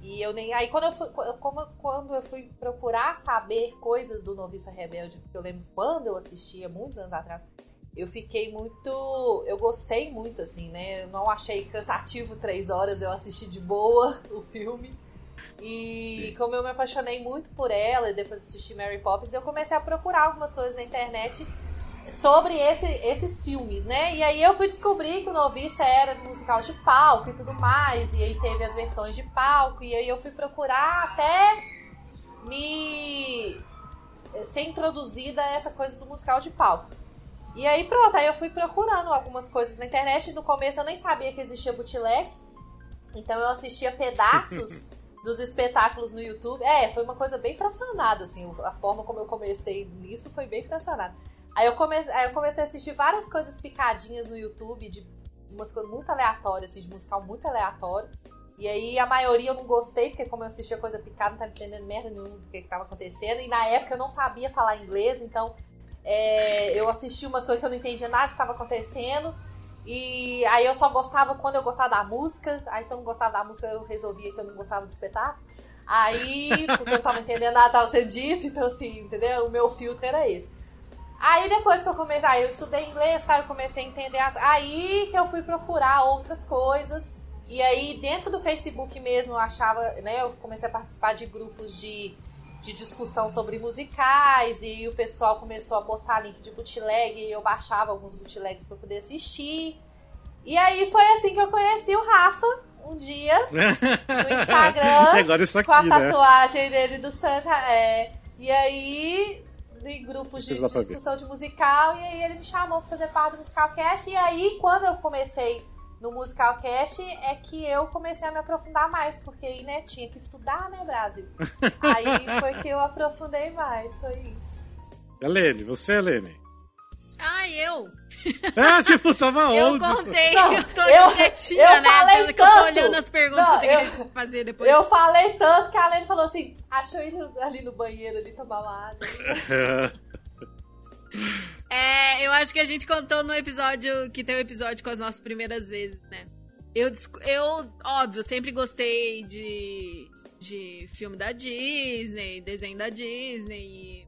[0.00, 0.52] E eu nem.
[0.54, 1.08] Aí quando eu fui,
[1.40, 6.16] como, quando eu fui procurar saber coisas do Noviça Rebelde, porque eu lembro quando eu
[6.16, 7.44] assistia, muitos anos atrás,
[7.96, 9.44] eu fiquei muito.
[9.46, 11.04] Eu gostei muito, assim, né?
[11.04, 14.92] Eu não achei cansativo três horas, eu assisti de boa o filme.
[15.60, 19.76] E como eu me apaixonei muito por ela e depois assisti Mary Poppins, eu comecei
[19.76, 21.44] a procurar algumas coisas na internet
[22.10, 24.14] sobre esse- esses filmes, né?
[24.16, 28.12] E aí eu fui descobrir que o Noviça era musical de palco e tudo mais,
[28.12, 31.62] e aí teve as versões de palco, e aí eu fui procurar até
[32.44, 33.60] me
[34.44, 36.86] ser introduzida a essa coisa do musical de palco.
[37.54, 40.96] E aí pronto, aí eu fui procurando algumas coisas na internet, no começo eu nem
[40.96, 42.30] sabia que existia bootleg,
[43.14, 44.88] então eu assistia pedaços
[45.24, 46.62] dos espetáculos no YouTube.
[46.62, 50.62] É, foi uma coisa bem fracionada, assim, a forma como eu comecei nisso foi bem
[50.62, 51.14] fracionada.
[51.58, 51.96] Aí eu, come...
[51.96, 55.04] aí eu comecei a assistir várias coisas picadinhas no YouTube, de
[55.50, 58.08] umas coisas muito aleatórias, assim, de musical muito aleatório.
[58.56, 61.50] E aí a maioria eu não gostei, porque como eu assistia coisa picada, não tava
[61.50, 63.40] entendendo merda nenhuma do que, que tava acontecendo.
[63.40, 65.56] E na época eu não sabia falar inglês, então
[66.04, 69.34] é, eu assisti umas coisas que eu não entendia nada que tava acontecendo.
[69.84, 72.62] E aí eu só gostava quando eu gostava da música.
[72.68, 75.44] Aí se eu não gostava da música, eu resolvia que eu não gostava do espetáculo.
[75.84, 79.46] Aí, porque eu tava entendendo nada tava sendo dito, então assim, entendeu?
[79.46, 80.56] O meu filtro era esse.
[81.18, 84.36] Aí depois que eu comecei, aí eu estudei inglês, aí eu comecei a entender as.
[84.36, 87.16] Aí que eu fui procurar outras coisas.
[87.48, 90.22] E aí dentro do Facebook mesmo eu achava, né?
[90.22, 92.14] Eu comecei a participar de grupos de,
[92.62, 94.58] de discussão sobre musicais.
[94.62, 98.76] E o pessoal começou a postar link de bootleg e eu baixava alguns bootlegs pra
[98.76, 99.76] poder assistir.
[100.44, 103.60] E aí foi assim que eu conheci o Rafa um dia no
[104.40, 105.88] Instagram agora isso aqui, com a né?
[105.88, 107.50] tatuagem dele do Santa.
[107.70, 108.12] É.
[108.38, 109.44] E aí,
[109.86, 110.68] em grupos de ver.
[110.68, 114.10] discussão de musical, e aí ele me chamou pra fazer parte do Musical Cast.
[114.10, 115.64] E aí, quando eu comecei
[116.00, 120.08] no Musical Cast, é que eu comecei a me aprofundar mais, porque aí, né, tinha
[120.08, 121.26] que estudar, né, Brasil?
[121.80, 124.58] aí foi que eu aprofundei mais, foi isso.
[125.20, 126.37] Helene, você, Helene?
[127.18, 127.90] Ah, eu?
[128.56, 129.80] Ah, tipo, tava Eu onde?
[129.80, 131.88] contei, Não, eu tô eu- quietinha, eu né?
[131.90, 132.64] falei Tanto que eu tô tanto.
[132.66, 134.70] olhando as perguntas Não, que eu tenho eu- que fazer depois.
[134.70, 138.60] Eu falei tanto que a Lene falou assim: achou ele ali no banheiro ali tomar
[138.60, 138.98] uma água.
[141.70, 144.98] É, eu acho que a gente contou no episódio, que tem um episódio com as
[144.98, 146.26] nossas primeiras vezes, né?
[146.74, 146.90] Eu,
[147.26, 150.08] eu óbvio, sempre gostei de,
[150.38, 154.07] de filme da Disney, desenho da Disney.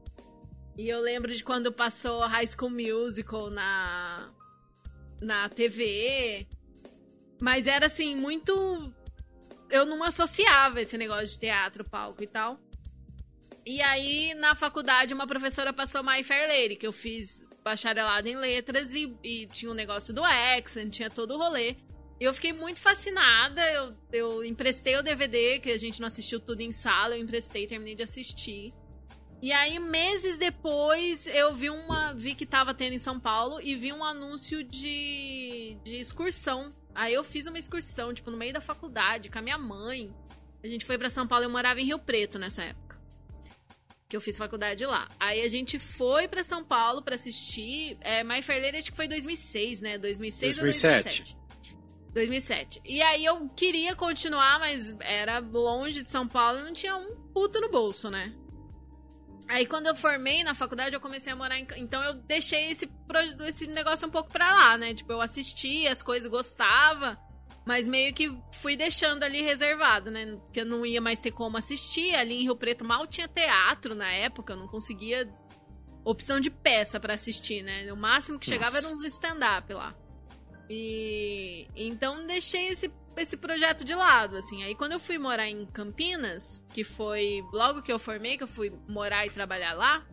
[0.77, 4.31] E, eu lembro de quando passou High School Musical na,
[5.21, 6.47] na TV.
[7.39, 8.93] Mas era assim, muito.
[9.69, 12.59] Eu não associava esse negócio de teatro, palco e tal.
[13.65, 18.35] E aí, na faculdade, uma professora passou My Fair Lady, que eu fiz bacharelado em
[18.35, 21.75] letras e, e tinha um negócio do accent, tinha todo o rolê.
[22.19, 23.61] Eu fiquei muito fascinada.
[23.71, 27.15] Eu, eu emprestei o DVD, que a gente não assistiu tudo em sala.
[27.15, 28.73] Eu emprestei, terminei de assistir.
[29.41, 32.13] E aí, meses depois, eu vi uma.
[32.13, 36.71] Vi que tava tendo em São Paulo e vi um anúncio de, de excursão.
[36.93, 40.13] Aí eu fiz uma excursão, tipo, no meio da faculdade, com a minha mãe.
[40.63, 43.01] A gente foi para São Paulo, eu morava em Rio Preto nessa época.
[44.07, 45.09] Que eu fiz faculdade lá.
[45.19, 47.97] Aí a gente foi para São Paulo para assistir.
[48.01, 49.97] É, My Fair Lady, acho que foi 2006, né?
[49.97, 50.93] 2006 2007.
[50.93, 51.37] ou 2007.
[52.13, 52.81] 2007.
[52.85, 57.15] E aí eu queria continuar, mas era longe de São Paulo e não tinha um
[57.33, 58.35] puto no bolso, né?
[59.51, 61.67] Aí quando eu formei na faculdade, eu comecei a morar em.
[61.75, 62.89] Então eu deixei esse,
[63.45, 64.93] esse negócio um pouco pra lá, né?
[64.93, 67.19] Tipo, eu assistia as coisas, gostava.
[67.65, 70.37] Mas meio que fui deixando ali reservado, né?
[70.37, 72.15] Porque eu não ia mais ter como assistir.
[72.15, 75.29] Ali em Rio Preto mal tinha teatro na época, eu não conseguia
[76.05, 77.91] opção de peça pra assistir, né?
[77.91, 78.87] O máximo que chegava Nossa.
[78.87, 79.93] era uns stand-up lá.
[80.69, 84.63] E então deixei esse, esse projeto de lado, assim.
[84.63, 88.47] Aí quando eu fui morar em Campinas, que foi logo que eu formei, que eu
[88.47, 90.05] fui morar e trabalhar lá,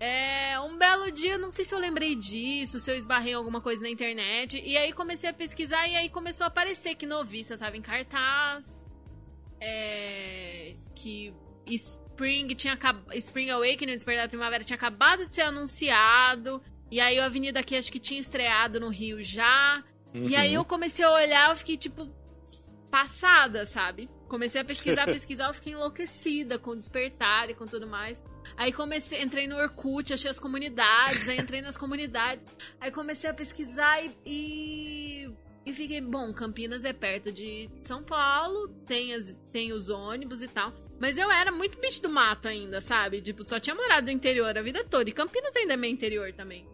[0.00, 3.82] é, um belo dia, não sei se eu lembrei disso, se eu esbarrei alguma coisa
[3.82, 7.76] na internet, e aí comecei a pesquisar e aí começou a aparecer que Noviça tava
[7.76, 8.84] em cartaz,
[9.60, 11.34] é, que
[11.66, 12.78] Spring tinha
[13.14, 17.76] Spring Awakening, Despertar da Primavera, tinha acabado de ser anunciado, e aí a Avenida aqui
[17.76, 19.82] acho que tinha estreado no Rio já,
[20.14, 22.08] e aí eu comecei a olhar, eu fiquei tipo
[22.90, 24.08] passada, sabe?
[24.28, 28.22] Comecei a pesquisar, pesquisar, eu fiquei enlouquecida com o despertar e com tudo mais.
[28.56, 32.46] Aí comecei, entrei no Orkut, achei as comunidades, aí entrei nas comunidades.
[32.80, 35.30] Aí comecei a pesquisar e, e,
[35.66, 40.48] e fiquei, bom, Campinas é perto de São Paulo, tem, as, tem os ônibus e
[40.48, 40.72] tal.
[40.98, 43.20] Mas eu era muito bicho do mato ainda, sabe?
[43.20, 45.08] Tipo, só tinha morado no interior a vida toda.
[45.08, 46.66] E Campinas ainda é meio interior também.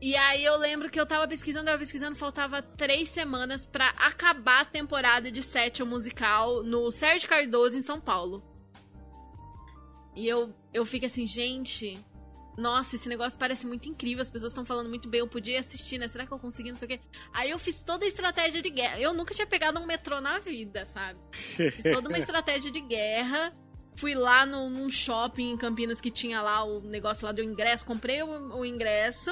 [0.00, 4.60] E aí eu lembro que eu tava pesquisando, tava pesquisando, faltava três semanas pra acabar
[4.60, 8.42] a temporada de Sétimo musical no Sérgio Cardoso, em São Paulo.
[10.14, 11.98] E eu, eu fico assim, gente,
[12.56, 15.98] nossa, esse negócio parece muito incrível, as pessoas estão falando muito bem, eu podia assistir,
[15.98, 16.08] né?
[16.08, 17.00] Será que eu consegui, não sei o quê.
[17.32, 18.98] Aí eu fiz toda a estratégia de guerra.
[18.98, 21.18] Eu nunca tinha pegado um metrô na vida, sabe?
[21.32, 23.52] Fiz toda uma estratégia de guerra.
[23.94, 27.84] Fui lá no, num shopping em Campinas que tinha lá o negócio lá do ingresso.
[27.84, 29.30] Comprei o, o ingresso.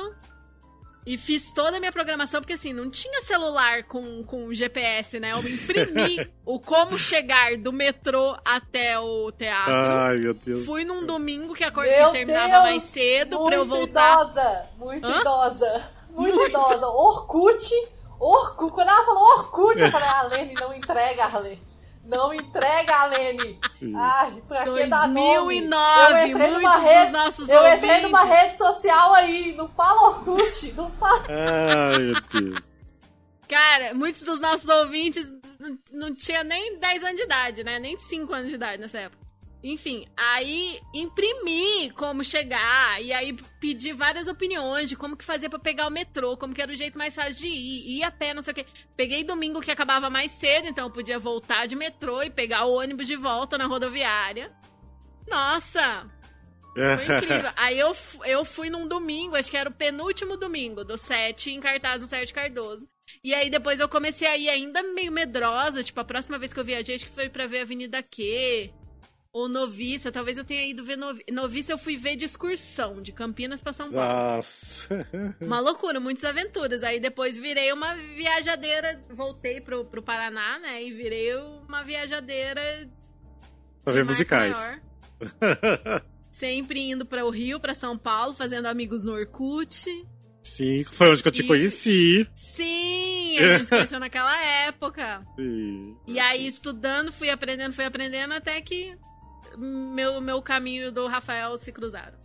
[1.06, 5.32] E fiz toda a minha programação, porque assim, não tinha celular com, com GPS, né?
[5.32, 9.74] Eu imprimi o como chegar do metrô até o teatro.
[9.74, 10.64] Ai, meu Deus.
[10.64, 14.14] Fui num domingo que a cor Meu terminava Deus, mais cedo muito pra eu voltar.
[14.22, 15.20] idosa, muito Hã?
[15.20, 16.86] idosa, muito, idosa.
[16.86, 17.70] Orkut,
[18.18, 21.73] Orkut, quando ela falou Orkut, eu falei, Arlene, não entrega, Arlene.
[22.06, 23.58] Não entrega, Arlene.
[23.70, 23.94] Sim.
[23.96, 25.60] Ai, pra que dar nome?
[25.60, 27.78] 2009, Eu entrei numa muitos rede- dos nossos Eu ouvintes.
[27.84, 31.22] entrei numa rede social aí, não fala Orkut, não fala.
[31.28, 32.72] Ai, meu Deus.
[33.48, 35.26] Cara, muitos dos nossos ouvintes
[35.58, 37.78] não, não tinha nem 10 anos de idade, né?
[37.78, 39.23] Nem 5 anos de idade nessa época.
[39.66, 45.58] Enfim, aí imprimi como chegar e aí pedi várias opiniões de como que fazia pra
[45.58, 48.34] pegar o metrô, como que era o jeito mais fácil de ir, ir a pé,
[48.34, 48.66] não sei o quê.
[48.94, 52.74] Peguei domingo que acabava mais cedo, então eu podia voltar de metrô e pegar o
[52.74, 54.52] ônibus de volta na rodoviária.
[55.26, 56.10] Nossa,
[56.74, 57.50] foi incrível.
[57.56, 57.96] Aí eu,
[58.26, 62.06] eu fui num domingo, acho que era o penúltimo domingo do set em cartaz no
[62.06, 62.86] Sérgio Cardoso.
[63.22, 66.60] E aí depois eu comecei a ir ainda meio medrosa, tipo, a próxima vez que
[66.60, 68.83] eu viajei, acho que foi pra ver Avenida Q.
[69.34, 71.24] Ou Noviça, talvez eu tenha ido ver Novi...
[71.32, 74.36] Noviça, eu fui ver de excursão, de Campinas pra São Paulo.
[74.36, 75.04] Nossa.
[75.42, 76.84] Uma loucura, muitas aventuras.
[76.84, 80.84] Aí depois virei uma viajadeira, voltei pro, pro Paraná, né?
[80.84, 82.62] E virei uma viajadeira
[83.82, 84.56] Pra ver musicais.
[86.30, 89.84] Sempre indo para o Rio, para São Paulo, fazendo amigos no Orkut.
[90.44, 92.28] Sim, foi onde que eu te E- conheci.
[92.36, 95.22] Sim, a gente conheceu naquela época.
[95.36, 95.96] Sim.
[96.06, 98.96] E aí, estudando, fui aprendendo, fui aprendendo, até que
[99.56, 102.24] meu, meu caminho do Rafael se cruzaram.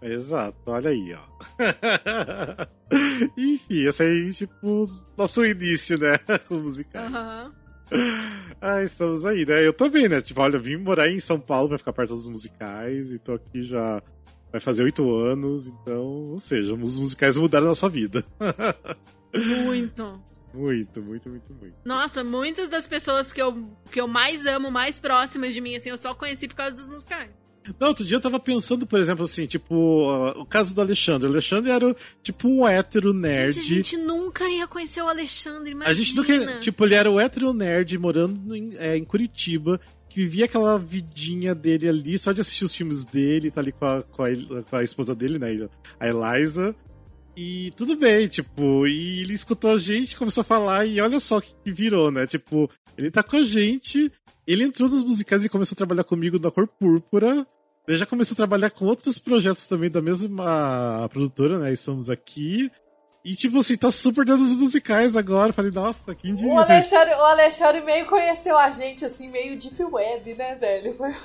[0.00, 1.20] Exato, olha aí, ó.
[3.36, 6.18] Enfim, esse aí, tipo, nosso início, né?
[6.46, 7.06] Com musicais.
[7.06, 7.52] Aham.
[8.60, 9.66] Ah, estamos aí, né?
[9.66, 10.20] Eu tô bem, né?
[10.20, 13.34] Tipo, olha, eu vim morar em São Paulo pra ficar perto dos musicais e tô
[13.34, 14.02] aqui já.
[14.50, 18.24] Vai fazer oito anos, então, ou seja, os musicais mudaram a nossa vida.
[19.64, 20.22] Muito.
[20.58, 21.74] Muito, muito, muito, muito.
[21.84, 25.90] Nossa, muitas das pessoas que eu, que eu mais amo, mais próximas de mim, assim,
[25.90, 27.30] eu só conheci por causa dos musicais.
[27.78, 31.28] Não, outro dia eu tava pensando, por exemplo, assim, tipo, uh, o caso do Alexandre.
[31.28, 33.54] O Alexandre era tipo um hétero nerd.
[33.60, 35.90] Gente, a gente nunca ia conhecer o Alexandre, imagina.
[35.90, 36.58] A gente nunca.
[36.60, 39.78] Tipo, ele era o hétero nerd morando em, é, em Curitiba,
[40.08, 43.84] que vivia aquela vidinha dele ali, só de assistir os filmes dele, tá ali com
[43.84, 44.28] a, com a,
[44.62, 45.68] com a esposa dele, né?
[46.00, 46.74] A Eliza.
[47.40, 51.38] E tudo bem, tipo, e ele escutou a gente, começou a falar, e olha só
[51.38, 52.26] o que, que virou, né?
[52.26, 54.10] Tipo, ele tá com a gente,
[54.44, 57.46] ele entrou nos musicais e começou a trabalhar comigo na cor púrpura.
[57.86, 61.72] Ele já começou a trabalhar com outros projetos também da mesma produtora, né?
[61.72, 62.72] Estamos aqui.
[63.24, 65.52] E, tipo assim, tá super dando os musicais agora.
[65.52, 66.52] Falei, nossa, quem diria?
[66.52, 70.94] O Alexandre, o Alexandre meio conheceu a gente, assim, meio deep web, né, velho?
[70.94, 71.08] Foi...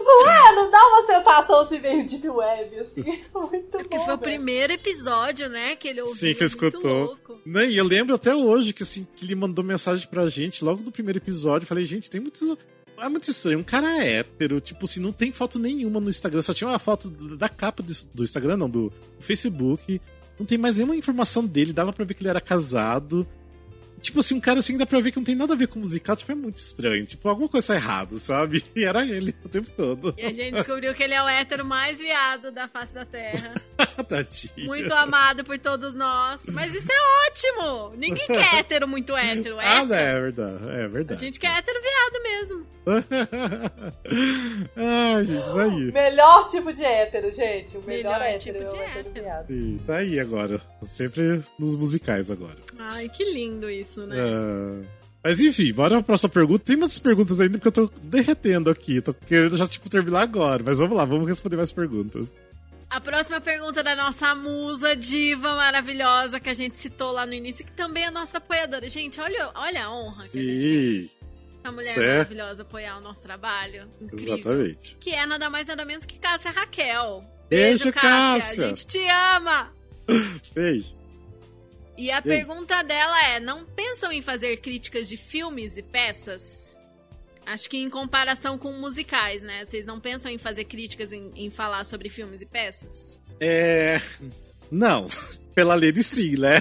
[0.00, 0.54] não é?
[0.54, 3.02] Não dá uma sensação, assim, meio deep web, assim.
[3.34, 4.36] Muito É porque bom, foi o velho.
[4.36, 6.14] primeiro episódio, né, que ele ouviu.
[6.16, 7.04] Sim, que escutou.
[7.06, 7.40] louco.
[7.44, 10.82] Né, E eu lembro até hoje que, assim, que ele mandou mensagem pra gente logo
[10.82, 11.66] no primeiro episódio.
[11.66, 12.56] Falei, gente, tem muito.
[13.00, 13.60] É muito estranho.
[13.60, 16.42] Um cara hétero, tipo assim, não tem foto nenhuma no Instagram.
[16.42, 20.00] Só tinha uma foto da capa do, do Instagram, não, do, do Facebook.
[20.38, 21.72] Não tem mais nenhuma informação dele.
[21.72, 23.26] Dava pra ver que ele era casado.
[24.00, 25.78] Tipo assim, um cara assim, dá pra ver que não tem nada a ver com
[25.78, 26.16] musical.
[26.16, 27.04] Tipo, é muito estranho.
[27.04, 28.64] Tipo, alguma coisa tá errada, sabe?
[28.76, 30.14] E era ele o tempo todo.
[30.16, 33.54] E a gente descobriu que ele é o hétero mais viado da face da Terra.
[34.08, 34.66] Tadinho.
[34.66, 36.42] Muito amado por todos nós.
[36.52, 37.96] Mas isso é ótimo!
[37.96, 39.56] Ninguém quer hétero muito hétero.
[39.68, 39.84] Ah, É.
[39.84, 40.64] não, é verdade.
[40.70, 41.20] É A verdade.
[41.20, 42.66] gente quer hétero viado mesmo.
[44.76, 45.92] Ai, gente, isso aí.
[45.92, 47.76] Melhor tipo de hétero, gente.
[47.76, 49.24] O melhor, Melhor hétero tipo é o de hétero hétero.
[49.24, 49.46] viado.
[49.48, 50.60] Sim, tá aí agora.
[50.82, 52.56] Sempre nos musicais agora.
[52.78, 54.16] Ai, que lindo isso, né?
[54.18, 54.82] Ah,
[55.24, 56.64] mas enfim, bora pra próxima pergunta.
[56.64, 59.00] Tem muitas perguntas ainda porque eu tô derretendo aqui.
[59.00, 60.62] Tô querendo já, tipo, terminar agora.
[60.64, 62.38] Mas vamos lá, vamos responder mais perguntas.
[62.88, 67.64] A próxima pergunta da nossa musa diva maravilhosa que a gente citou lá no início,
[67.64, 68.88] que também é nossa apoiadora.
[68.88, 71.02] Gente, olha, olha a honra que a gente tem.
[71.02, 71.10] Sim,
[71.62, 72.08] Essa mulher Certo.
[72.30, 73.86] maravilhosa apoiar o nosso trabalho.
[74.00, 74.34] Incrível.
[74.36, 74.96] exatamente.
[74.98, 77.22] Que é nada mais nada menos que Cássia Raquel.
[77.50, 78.66] Beijo, Cássia.
[78.66, 79.00] A gente te
[79.36, 79.70] ama!
[80.54, 80.94] Beijo.
[81.98, 86.76] E a pergunta dela é: não pensam em fazer críticas de filmes e peças?
[87.44, 89.64] Acho que em comparação com musicais, né?
[89.64, 93.20] Vocês não pensam em fazer críticas em, em falar sobre filmes e peças?
[93.40, 94.00] É.
[94.70, 95.08] Não.
[95.56, 96.60] Pela Lady sim, né?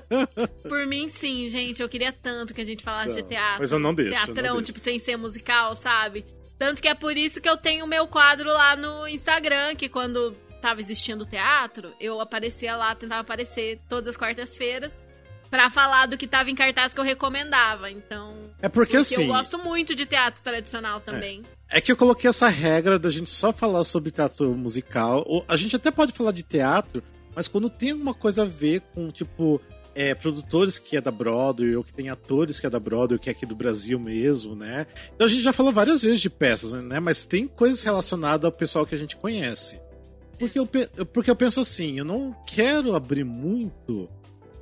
[0.66, 1.82] Por mim, sim, gente.
[1.82, 3.60] Eu queria tanto que a gente falasse Não, de teatro.
[3.60, 4.66] mas eu não deixo, eu não Teatrão, deixo.
[4.66, 6.24] tipo, sem ser musical, sabe?
[6.58, 9.90] Tanto que é por isso que eu tenho o meu quadro lá no Instagram, que
[9.90, 15.06] quando tava existindo teatro, eu aparecia lá, tentava aparecer todas as quartas-feiras
[15.50, 17.90] pra falar do que tava em cartaz que eu recomendava.
[17.90, 18.36] Então.
[18.62, 19.22] É porque, assim.
[19.22, 21.42] eu gosto muito de teatro tradicional também.
[21.68, 25.24] É que eu coloquei essa regra da gente só falar sobre teatro musical.
[25.26, 27.02] Ou a gente até pode falar de teatro,
[27.34, 29.60] mas quando tem alguma coisa a ver com, tipo,
[29.94, 33.28] é, produtores que é da Broadway, ou que tem atores que é da Broadway, que
[33.28, 34.86] é aqui do Brasil mesmo, né?
[35.14, 37.00] Então a gente já falou várias vezes de peças, né?
[37.00, 39.80] Mas tem coisas relacionadas ao pessoal que a gente conhece.
[40.40, 44.08] Porque eu, porque eu penso assim, eu não quero abrir muito,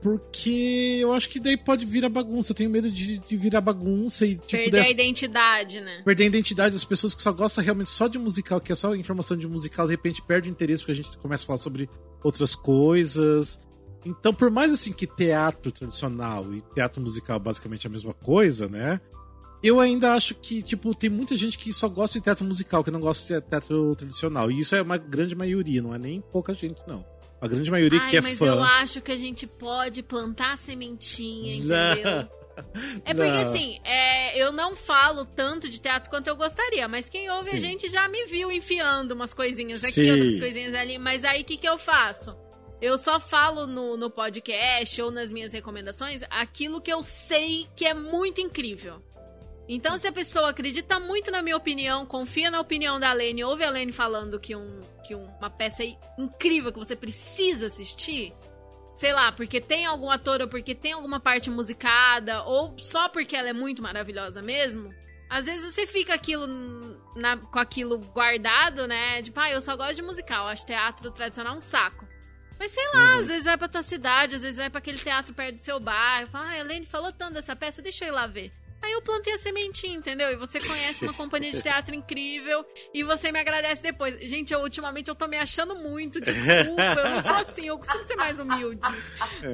[0.03, 2.53] porque eu acho que daí pode virar bagunça.
[2.53, 6.03] Eu tenho medo de, de virar bagunça e, tipo, Perder dessa- a identidade, né?
[6.05, 8.95] perder a identidade das pessoas que só gostam realmente só de musical, que é só
[8.95, 11.89] informação de musical, de repente perde o interesse porque a gente começa a falar sobre
[12.23, 13.59] outras coisas.
[14.07, 18.69] Então, por mais assim que teatro tradicional e teatro musical basicamente é a mesma coisa,
[18.69, 19.01] né?
[19.63, 22.91] Eu ainda acho que, tipo, tem muita gente que só gosta de teatro musical, que
[22.91, 24.51] não gosta de teatro tradicional.
[24.51, 27.05] E isso é uma grande maioria, não é nem pouca gente, não.
[27.41, 28.47] A grande maioria Ai, que é mas fã.
[28.47, 32.29] eu acho que a gente pode plantar sementinha, entendeu?
[33.05, 33.53] É porque Não.
[33.53, 37.53] assim, é, eu não falo tanto de teatro quanto eu gostaria, mas quem ouve a
[37.53, 37.59] Sim.
[37.61, 40.11] gente já me viu enfiando umas coisinhas aqui, Sim.
[40.11, 40.99] outras coisinhas ali.
[40.99, 42.37] Mas aí o que, que eu faço?
[42.83, 47.85] Eu só falo no, no podcast ou nas minhas recomendações aquilo que eu sei que
[47.85, 49.01] é muito incrível.
[49.69, 53.63] Então, se a pessoa acredita muito na minha opinião, confia na opinião da Lene, ouve
[53.65, 58.33] a Lene falando que, um, que uma peça é incrível que você precisa assistir,
[58.95, 63.37] sei lá, porque tem algum ator ou porque tem alguma parte musicada, ou só porque
[63.37, 64.91] ela é muito maravilhosa mesmo,
[65.29, 66.47] às vezes você fica aquilo
[67.15, 69.21] na- com aquilo guardado, né?
[69.21, 72.09] Tipo, ah, eu só gosto de musical, acho teatro tradicional um saco.
[72.59, 75.35] Mas sei lá, às vezes vai pra tua cidade, às vezes vai pra aquele teatro
[75.35, 76.31] perto do seu bairro.
[76.31, 78.51] Fala, ah, a Helene falou tanto dessa peça, deixa eu ir lá ver.
[78.81, 80.31] Aí eu plantei a sementinha, entendeu?
[80.31, 82.65] E você conhece uma companhia de teatro incrível
[82.95, 84.19] e você me agradece depois.
[84.21, 88.05] Gente, eu ultimamente eu tô me achando muito, desculpa, eu não sou assim, eu costumo
[88.05, 88.81] ser mais humilde.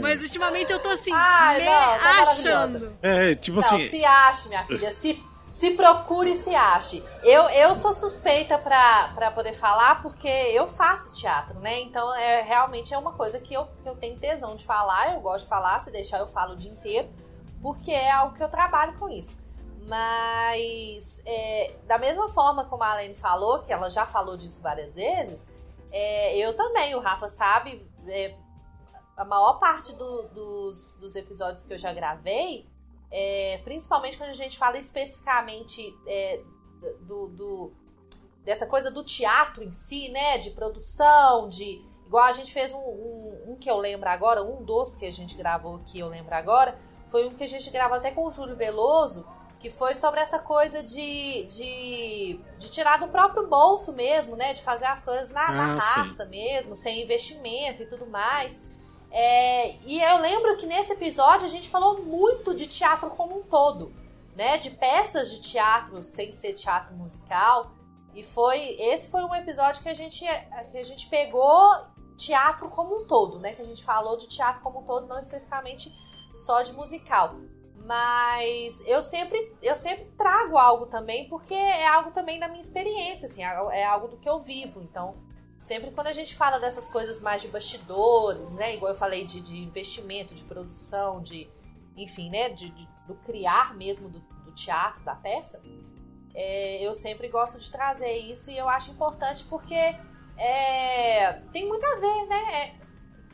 [0.01, 2.99] Mas ultimamente eu tô assim, Ai, me não, tá achando.
[3.03, 3.89] É, tipo Não, assim.
[3.89, 4.95] se ache, minha filha.
[4.95, 5.23] Se,
[5.53, 7.03] se procure e se ache.
[7.23, 11.81] Eu, eu sou suspeita pra, pra poder falar porque eu faço teatro, né?
[11.81, 15.15] Então, é, realmente é uma coisa que eu, que eu tenho tesão de falar.
[15.15, 17.09] Eu gosto de falar, se deixar eu falo o dia inteiro.
[17.65, 19.43] Porque é algo que eu trabalho com isso.
[19.87, 24.95] Mas, é, da mesma forma como a Alene falou, que ela já falou disso várias
[24.95, 25.47] vezes,
[25.91, 28.35] é, eu também, o Rafa sabe, é,
[29.17, 32.69] a maior parte do- dos, dos episódios que eu já gravei,
[33.11, 36.43] é, principalmente quando a gente fala especificamente é,
[37.01, 37.73] do, do-
[38.45, 40.37] dessa coisa do teatro em si, né?
[40.37, 41.83] De produção, de.
[42.07, 45.11] Igual a gente fez um, um, um que eu lembro agora, um dos que a
[45.11, 46.77] gente gravou que eu lembro agora,
[47.15, 49.25] foi um que a gente gravou até com o Júlio Veloso,
[49.61, 54.53] que foi sobre essa coisa de, de, de tirar do próprio bolso mesmo, né?
[54.53, 58.61] De fazer as coisas na, na Ah, raça mesmo, sem investimento e tudo mais.
[59.13, 63.43] É, e eu lembro que nesse episódio a gente falou muito de teatro como um
[63.45, 63.93] todo,
[64.35, 64.59] né?
[64.59, 67.71] De peças de teatro sem ser teatro musical.
[68.13, 70.25] E foi esse foi um episódio que a gente
[70.73, 71.55] que a gente pegou
[72.17, 73.53] teatro como um todo, né?
[73.53, 75.95] Que a gente falou de teatro como um todo, não especificamente
[76.37, 77.37] só de musical.
[77.77, 83.29] Mas eu sempre eu sempre trago algo também porque é algo também da minha experiência,
[83.29, 84.81] assim, é algo do que eu vivo.
[84.81, 85.17] Então,
[85.59, 88.75] sempre quando a gente fala dessas coisas mais de bastidores, né?
[88.75, 91.49] Igual eu falei de, de investimento, de produção, de
[91.95, 92.49] enfim, né?
[92.49, 95.63] De, de do criar mesmo do, do teatro, da peça.
[96.35, 99.75] É, eu sempre gosto de trazer isso e eu acho importante porque
[100.37, 102.75] é, tem muito a ver, né?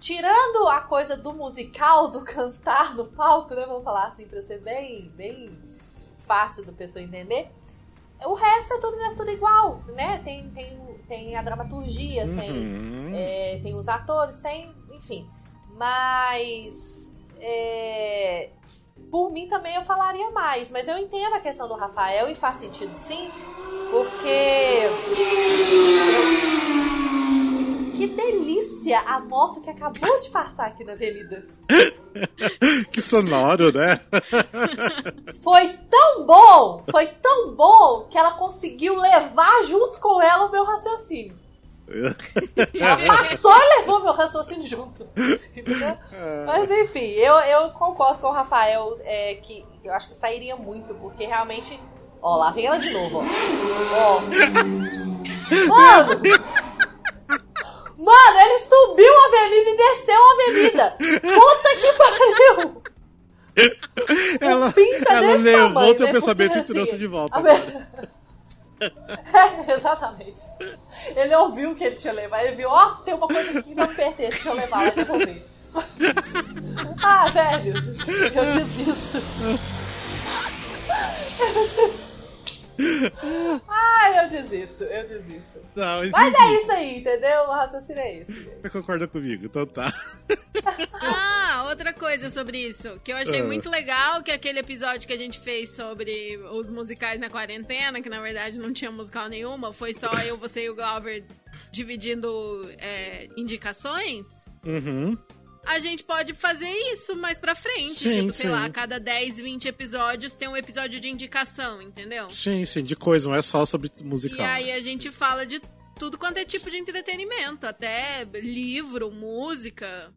[0.00, 3.66] Tirando a coisa do musical, do cantar no palco, né?
[3.66, 5.50] Vamos falar assim pra ser bem, bem
[6.18, 7.50] fácil do pessoa entender.
[8.24, 10.18] O resto é tudo, é tudo igual, né?
[10.24, 13.10] Tem, tem, tem a dramaturgia, tem, Uhum.
[13.14, 15.28] é, tem os atores, tem, enfim.
[15.72, 18.50] Mas é,
[19.10, 20.70] por mim também eu falaria mais.
[20.70, 23.30] Mas eu entendo a questão do Rafael e faz sentido sim,
[23.90, 24.80] porque.
[28.00, 31.44] Que delícia a moto que acabou de passar aqui na avenida.
[32.90, 34.00] Que sonoro, né?
[35.44, 40.64] Foi tão bom, foi tão bom que ela conseguiu levar junto com ela o meu
[40.64, 41.38] raciocínio.
[42.74, 45.06] Ela passou e levou meu raciocínio junto.
[45.56, 45.96] Entendeu?
[46.46, 50.94] Mas enfim, eu, eu concordo com o Rafael é, que eu acho que sairia muito,
[50.94, 51.78] porque realmente.
[52.20, 53.24] Ó, lá vem ela de novo, ó.
[53.96, 54.20] Ó.
[55.68, 56.20] Mano!
[58.00, 60.96] Mano, ele subiu a avenida e desceu a avenida!
[61.20, 62.82] Puta que pariu!
[64.40, 66.12] Ela, pinta ela levou teu né?
[66.12, 67.40] pensamento Porque, e trouxe assim, de volta.
[67.42, 68.10] ve-
[69.68, 70.40] É, exatamente.
[71.14, 72.46] Ele ouviu o que ele tinha levado.
[72.46, 74.90] Ele viu, ó, tem uma coisa aqui que não me pertence, deixa eu levar e
[74.92, 75.46] devolver.
[77.04, 77.74] ah, velho,
[78.34, 79.22] eu desisto.
[83.68, 85.59] Ai, eu desisto, eu desisto.
[85.76, 87.42] Não, mas, Mas é isso aí, entendeu?
[87.44, 88.32] O raciocínio é esse.
[88.32, 88.50] gente.
[88.62, 89.92] Você concorda comigo, então tá.
[91.00, 93.44] Ah, outra coisa sobre isso, que eu achei Ah.
[93.44, 98.08] muito legal, que aquele episódio que a gente fez sobre os musicais na quarentena, que
[98.08, 101.24] na verdade não tinha musical nenhuma, foi só eu, você e o Glauber
[101.70, 104.26] dividindo é, indicações.
[104.64, 105.16] Uhum.
[105.64, 107.94] A gente pode fazer isso mais pra frente.
[107.94, 108.52] Sim, tipo, sei sim.
[108.52, 112.28] lá, a cada 10, 20 episódios tem um episódio de indicação, entendeu?
[112.30, 114.44] Sim, sim, de coisa, não é só sobre musical.
[114.44, 115.60] E aí a gente fala de
[115.98, 120.12] tudo quanto é tipo de entretenimento, até livro, música.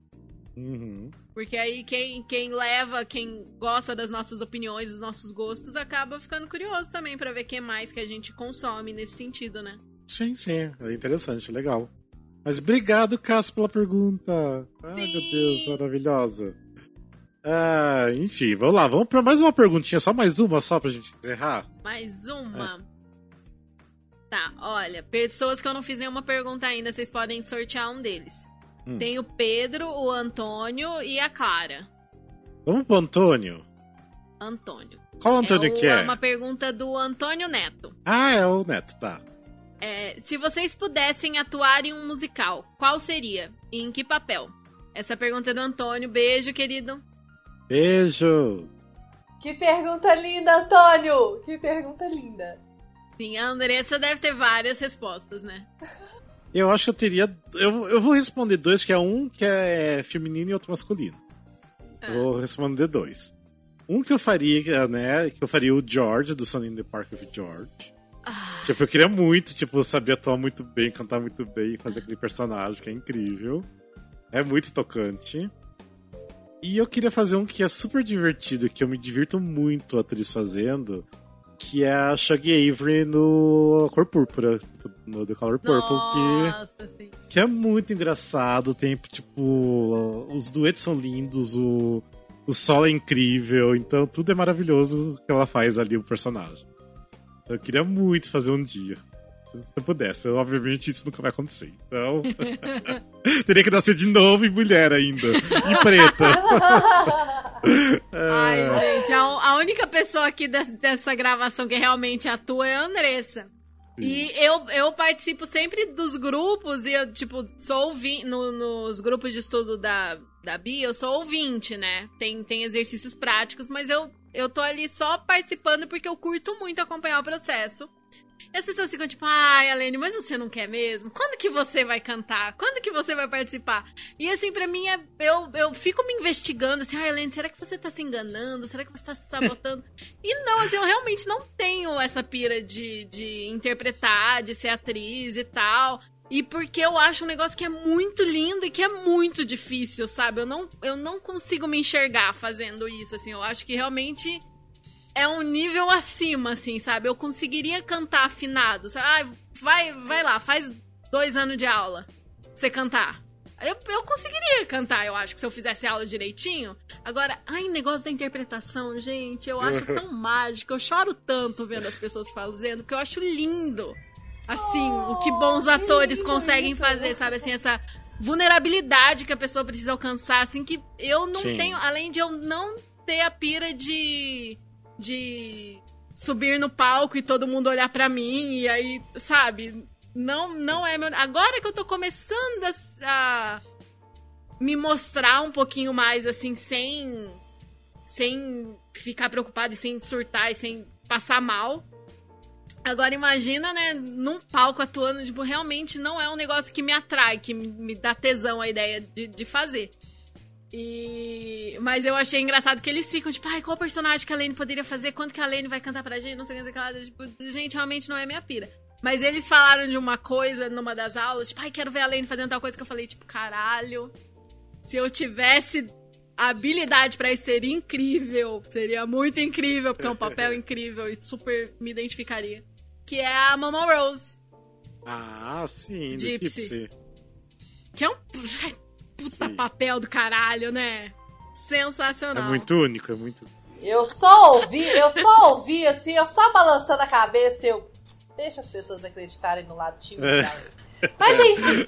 [0.56, 1.12] Uhum.
[1.34, 6.48] Porque aí quem, quem leva, quem gosta das nossas opiniões, dos nossos gostos, acaba ficando
[6.48, 9.80] curioso também pra ver o que mais que a gente consome nesse sentido, né?
[10.08, 11.90] Sim, sim, é interessante, legal.
[12.44, 14.68] Mas obrigado, Cássio, pela pergunta.
[14.84, 15.32] Ai, meu.
[15.32, 16.56] Deus, maravilhosa.
[17.44, 21.14] Ah, enfim, vamos lá, vamos pra mais uma perguntinha, só mais uma só pra gente
[21.18, 21.66] encerrar.
[21.84, 22.86] Mais uma.
[24.30, 28.48] Tá, olha, pessoas que eu não fiz nenhuma pergunta ainda, vocês podem sortear um deles.
[28.88, 28.98] Hum.
[28.98, 31.88] Tem o Pedro, o Antônio e a Clara.
[32.66, 33.66] Vamos pro Antônio.
[34.40, 35.00] Antônio.
[35.22, 36.02] Qual Antônio é o- que é?
[36.02, 37.96] uma pergunta do Antônio Neto.
[38.04, 39.22] Ah, é o Neto, tá.
[39.84, 43.52] É, se vocês pudessem atuar em um musical, qual seria?
[43.70, 44.48] E em que papel?
[44.96, 46.08] Essa pergunta é do Antônio.
[46.08, 47.04] Beijo, querido.
[47.68, 48.70] Beijo.
[49.42, 51.42] Que pergunta linda, Antônio!
[51.44, 52.58] Que pergunta linda.
[53.18, 55.68] Sim, a Andressa deve ter várias respostas, né?
[56.54, 57.38] Eu acho que eu teria.
[57.56, 61.20] Eu, eu vou responder dois, que é um que é feminino e outro masculino.
[62.00, 62.14] Ah.
[62.14, 63.34] Vou responder dois.
[63.90, 65.32] Um que eu faria, né?
[65.32, 67.92] Que eu faria o George, do Sunny in the Park with George.
[68.26, 72.16] Ah, Tipo, eu queria muito, tipo, saber atuar muito bem, cantar muito bem, fazer aquele
[72.16, 73.64] personagem que é incrível.
[74.32, 75.50] É muito tocante.
[76.62, 80.02] E eu queria fazer um que é super divertido, que eu me divirto muito a
[80.02, 81.06] atriz fazendo,
[81.60, 84.60] que é a Shuggy Avery no Cor Púrpura,
[85.06, 87.10] no The Color Purple, que Nossa, sim.
[87.30, 88.74] que é muito engraçado.
[88.74, 92.02] Tem, tipo, os duetos são lindos, o,
[92.48, 96.66] o solo é incrível, então tudo é maravilhoso que ela faz ali, o personagem.
[97.50, 98.98] Eu queria muito fazer um dia.
[99.54, 101.72] Se eu pudesse, obviamente isso nunca vai acontecer.
[101.88, 102.24] Então.
[103.46, 105.28] teria que nascer de novo em mulher ainda.
[105.28, 106.26] E preta.
[108.12, 112.76] Ai, É, gente, a, a única pessoa aqui des- dessa gravação que realmente atua é
[112.76, 113.48] a Andressa.
[114.00, 118.26] E eu, eu participo sempre dos grupos e eu, tipo, sou ouvinte.
[118.26, 122.10] No, nos grupos de estudo da, da Bia, eu sou ouvinte, né?
[122.18, 126.80] Tem, tem exercícios práticos, mas eu, eu tô ali só participando porque eu curto muito
[126.80, 127.90] acompanhar o processo.
[128.54, 131.10] E as pessoas ficam tipo, ai, Alene, mas você não quer mesmo?
[131.10, 132.54] Quando que você vai cantar?
[132.54, 133.84] Quando que você vai participar?
[134.20, 137.60] E assim, pra mim, é, eu, eu fico me investigando, assim, ai, Alene, será que
[137.60, 138.68] você tá se enganando?
[138.68, 139.84] Será que você tá se sabotando?
[140.24, 145.36] e não, assim, eu realmente não tenho essa pira de, de interpretar, de ser atriz
[145.36, 146.00] e tal.
[146.34, 150.08] E porque eu acho um negócio que é muito lindo e que é muito difícil,
[150.08, 150.42] sabe?
[150.42, 153.34] Eu não, eu não consigo me enxergar fazendo isso, assim.
[153.34, 154.42] Eu acho que realmente
[155.14, 157.08] é um nível acima, assim, sabe?
[157.08, 158.90] Eu conseguiria cantar afinado.
[158.90, 159.06] Sabe?
[159.08, 160.72] Ah, vai, vai lá, faz
[161.12, 162.08] dois anos de aula
[162.42, 163.22] pra você cantar.
[163.62, 166.76] Eu, eu conseguiria cantar, eu acho, que se eu fizesse aula direitinho.
[167.06, 170.74] Agora, ai, negócio da interpretação, gente, eu acho tão mágico.
[170.74, 173.94] Eu choro tanto vendo as pessoas fazendo, porque eu acho lindo.
[174.48, 177.38] Assim, oh, o que bons atores que conseguem fazer, sabe?
[177.38, 177.80] Assim, essa
[178.20, 181.58] vulnerabilidade que a pessoa precisa alcançar, assim, que eu não Sim.
[181.58, 184.58] tenho, além de eu não ter a pira de
[184.98, 185.78] de
[186.14, 189.86] subir no palco e todo mundo olhar para mim e aí, sabe?
[190.14, 191.10] Não, não é meu.
[191.16, 192.72] Agora que eu tô começando a,
[193.04, 193.62] a
[194.60, 197.32] me mostrar um pouquinho mais assim, sem
[198.06, 201.84] sem ficar preocupado e sem surtar e sem passar mal.
[202.84, 207.38] Agora imagina, né, num palco atuando, tipo, realmente não é um negócio que me atrai,
[207.38, 209.90] que me dá tesão a ideia de, de fazer.
[210.72, 211.78] E...
[211.82, 214.84] Mas eu achei engraçado que eles ficam, tipo, ai, qual personagem que a Lane poderia
[214.84, 215.12] fazer?
[215.12, 216.36] Quando que a Lane vai cantar pra gente?
[216.36, 216.92] Não sei o que, lá.
[216.92, 218.70] Tipo, gente, realmente não é minha pira.
[219.02, 222.26] Mas eles falaram de uma coisa numa das aulas, tipo, ai, quero ver a Lane
[222.26, 224.12] fazendo tal coisa que eu falei, tipo, caralho.
[224.82, 225.88] Se eu tivesse
[226.36, 228.62] habilidade para isso, seria incrível.
[228.70, 232.64] Seria muito incrível, porque é um papel incrível e super me identificaria.
[233.06, 234.38] Que é a Mama Rose.
[235.06, 236.62] Ah, sim, do Gypsy.
[236.62, 236.90] Gypsy.
[237.96, 238.16] Que é um
[239.16, 239.56] puta Sim.
[239.56, 241.14] papel do caralho, né?
[241.54, 242.44] Sensacional.
[242.44, 243.46] É muito único, é muito.
[243.82, 247.92] Eu só ouvi, eu só ouvi assim, eu só balançando a cabeça, eu.
[248.36, 250.42] Deixa as pessoas acreditarem no lado tímido é.
[251.20, 251.88] Mas enfim.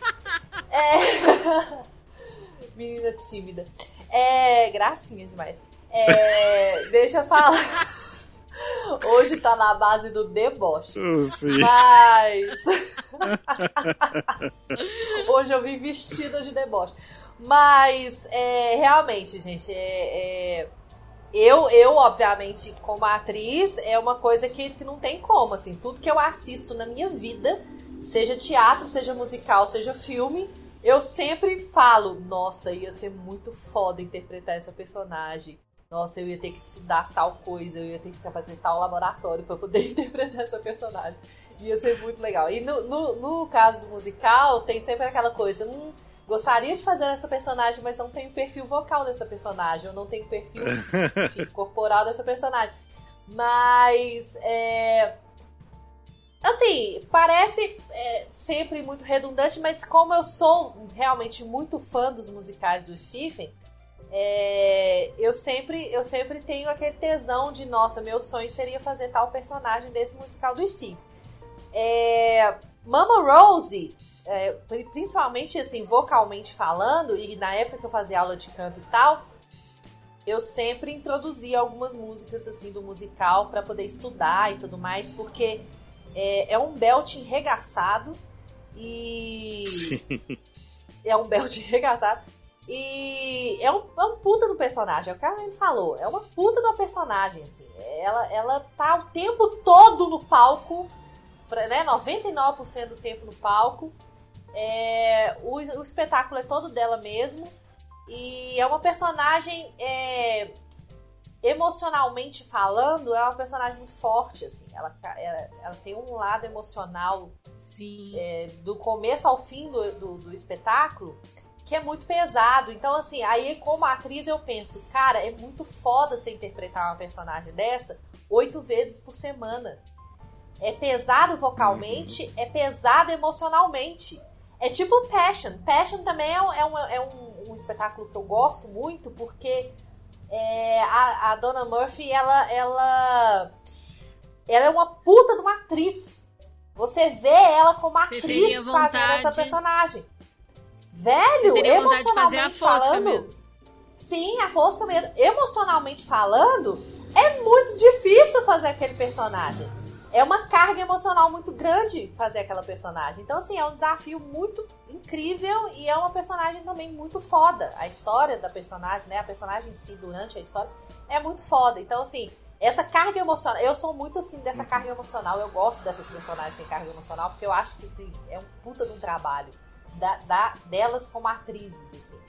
[0.70, 1.84] é...
[2.76, 3.66] Menina tímida.
[4.12, 4.70] É.
[4.70, 5.58] Gracinha demais.
[5.90, 6.86] É...
[6.90, 7.58] Deixa eu falar.
[9.06, 11.00] Hoje tá na base do deboche.
[11.00, 11.60] Uh, sim.
[11.60, 12.64] Mas.
[15.28, 16.94] Hoje eu vim vestida de deboche.
[17.40, 20.70] Mas, é, realmente, gente, é, é,
[21.34, 25.76] eu, eu, obviamente, como atriz, é uma coisa que, que não tem como, assim.
[25.76, 27.62] Tudo que eu assisto na minha vida,
[28.02, 30.50] seja teatro, seja musical, seja filme,
[30.82, 35.60] eu sempre falo, nossa, ia ser muito foda interpretar essa personagem.
[35.96, 39.46] Nossa, eu ia ter que estudar tal coisa, eu ia ter que fazer tal laboratório
[39.46, 41.18] para poder interpretar essa personagem.
[41.62, 42.52] Ia ser muito legal.
[42.52, 45.94] E no, no, no caso do musical, tem sempre aquela coisa, hum,
[46.28, 50.28] gostaria de fazer essa personagem, mas não tenho perfil vocal dessa personagem, ou não tenho
[50.28, 52.76] perfil enfim, corporal dessa personagem.
[53.30, 55.16] Mas, é,
[56.44, 62.88] assim, parece é, sempre muito redundante, mas como eu sou realmente muito fã dos musicais
[62.88, 63.50] do Stephen,
[64.18, 69.30] é, eu sempre eu sempre tenho aquele tesão de nossa, meu sonho seria fazer tal
[69.30, 70.98] personagem desse musical do Steve.
[71.74, 72.56] É,
[72.86, 73.94] Mama Rose
[74.26, 74.54] é,
[74.94, 79.26] principalmente assim, vocalmente falando, e na época que eu fazia aula de canto e tal,
[80.26, 85.60] eu sempre introduzia algumas músicas assim do musical para poder estudar e tudo mais, porque
[86.16, 88.14] é, é um belt enregaçado
[88.78, 89.66] e.
[89.68, 90.40] Sim.
[91.04, 92.22] É um belt enregaçado.
[92.68, 95.98] E é um, é um puta do personagem, é o que a gente falou.
[95.98, 97.68] É uma puta do personagem, assim.
[98.00, 100.88] Ela, ela tá o tempo todo no palco,
[101.52, 101.86] né?
[101.86, 103.94] 99% do tempo no palco.
[104.54, 107.48] É, o, o, espetáculo é todo dela mesmo.
[108.08, 110.52] E é uma personagem, é,
[111.44, 114.66] emocionalmente falando, é uma personagem muito forte, assim.
[114.74, 117.32] Ela, ela, ela tem um lado emocional
[118.16, 121.20] é, do começo ao fim do, do, do, espetáculo
[121.66, 122.72] que é muito pesado.
[122.72, 127.52] Então, assim, aí como atriz eu penso, cara, é muito foda você interpretar uma personagem
[127.54, 128.00] dessa
[128.30, 129.80] oito vezes por semana.
[130.62, 134.22] É pesado vocalmente, é pesado emocionalmente.
[134.60, 135.58] É tipo Passion.
[135.66, 139.74] Passion também é, é, um, é um, um, espetáculo que eu gosto muito, porque
[140.30, 143.52] é, a, a Donna Murphy, ela, ela,
[144.48, 146.26] ela é uma puta de uma atriz.
[146.74, 150.06] Você vê ela como atriz fazendo essa personagem.
[150.96, 153.04] Velho, emocionalmente falando.
[153.04, 153.30] Mesmo.
[154.00, 155.12] Sim, a Fosca mesmo.
[155.16, 156.80] Emocionalmente falando,
[157.14, 159.68] é muito difícil fazer aquele personagem.
[160.14, 163.22] é uma carga emocional muito grande fazer aquela personagem.
[163.22, 167.74] Então, assim, é um desafio muito incrível e é uma personagem também muito foda.
[167.76, 169.20] A história da personagem, né?
[169.20, 170.72] A personagem em si, durante a história,
[171.10, 171.82] é muito foda.
[171.82, 172.32] Então, assim,
[172.62, 173.62] essa carga emocional.
[173.62, 175.38] Eu sou muito assim dessa carga emocional.
[175.38, 178.46] Eu gosto dessas personagens que têm carga emocional, porque eu acho que assim, é um
[178.64, 179.50] puta de um trabalho
[179.96, 182.20] da, da- delas como atrizes, assim.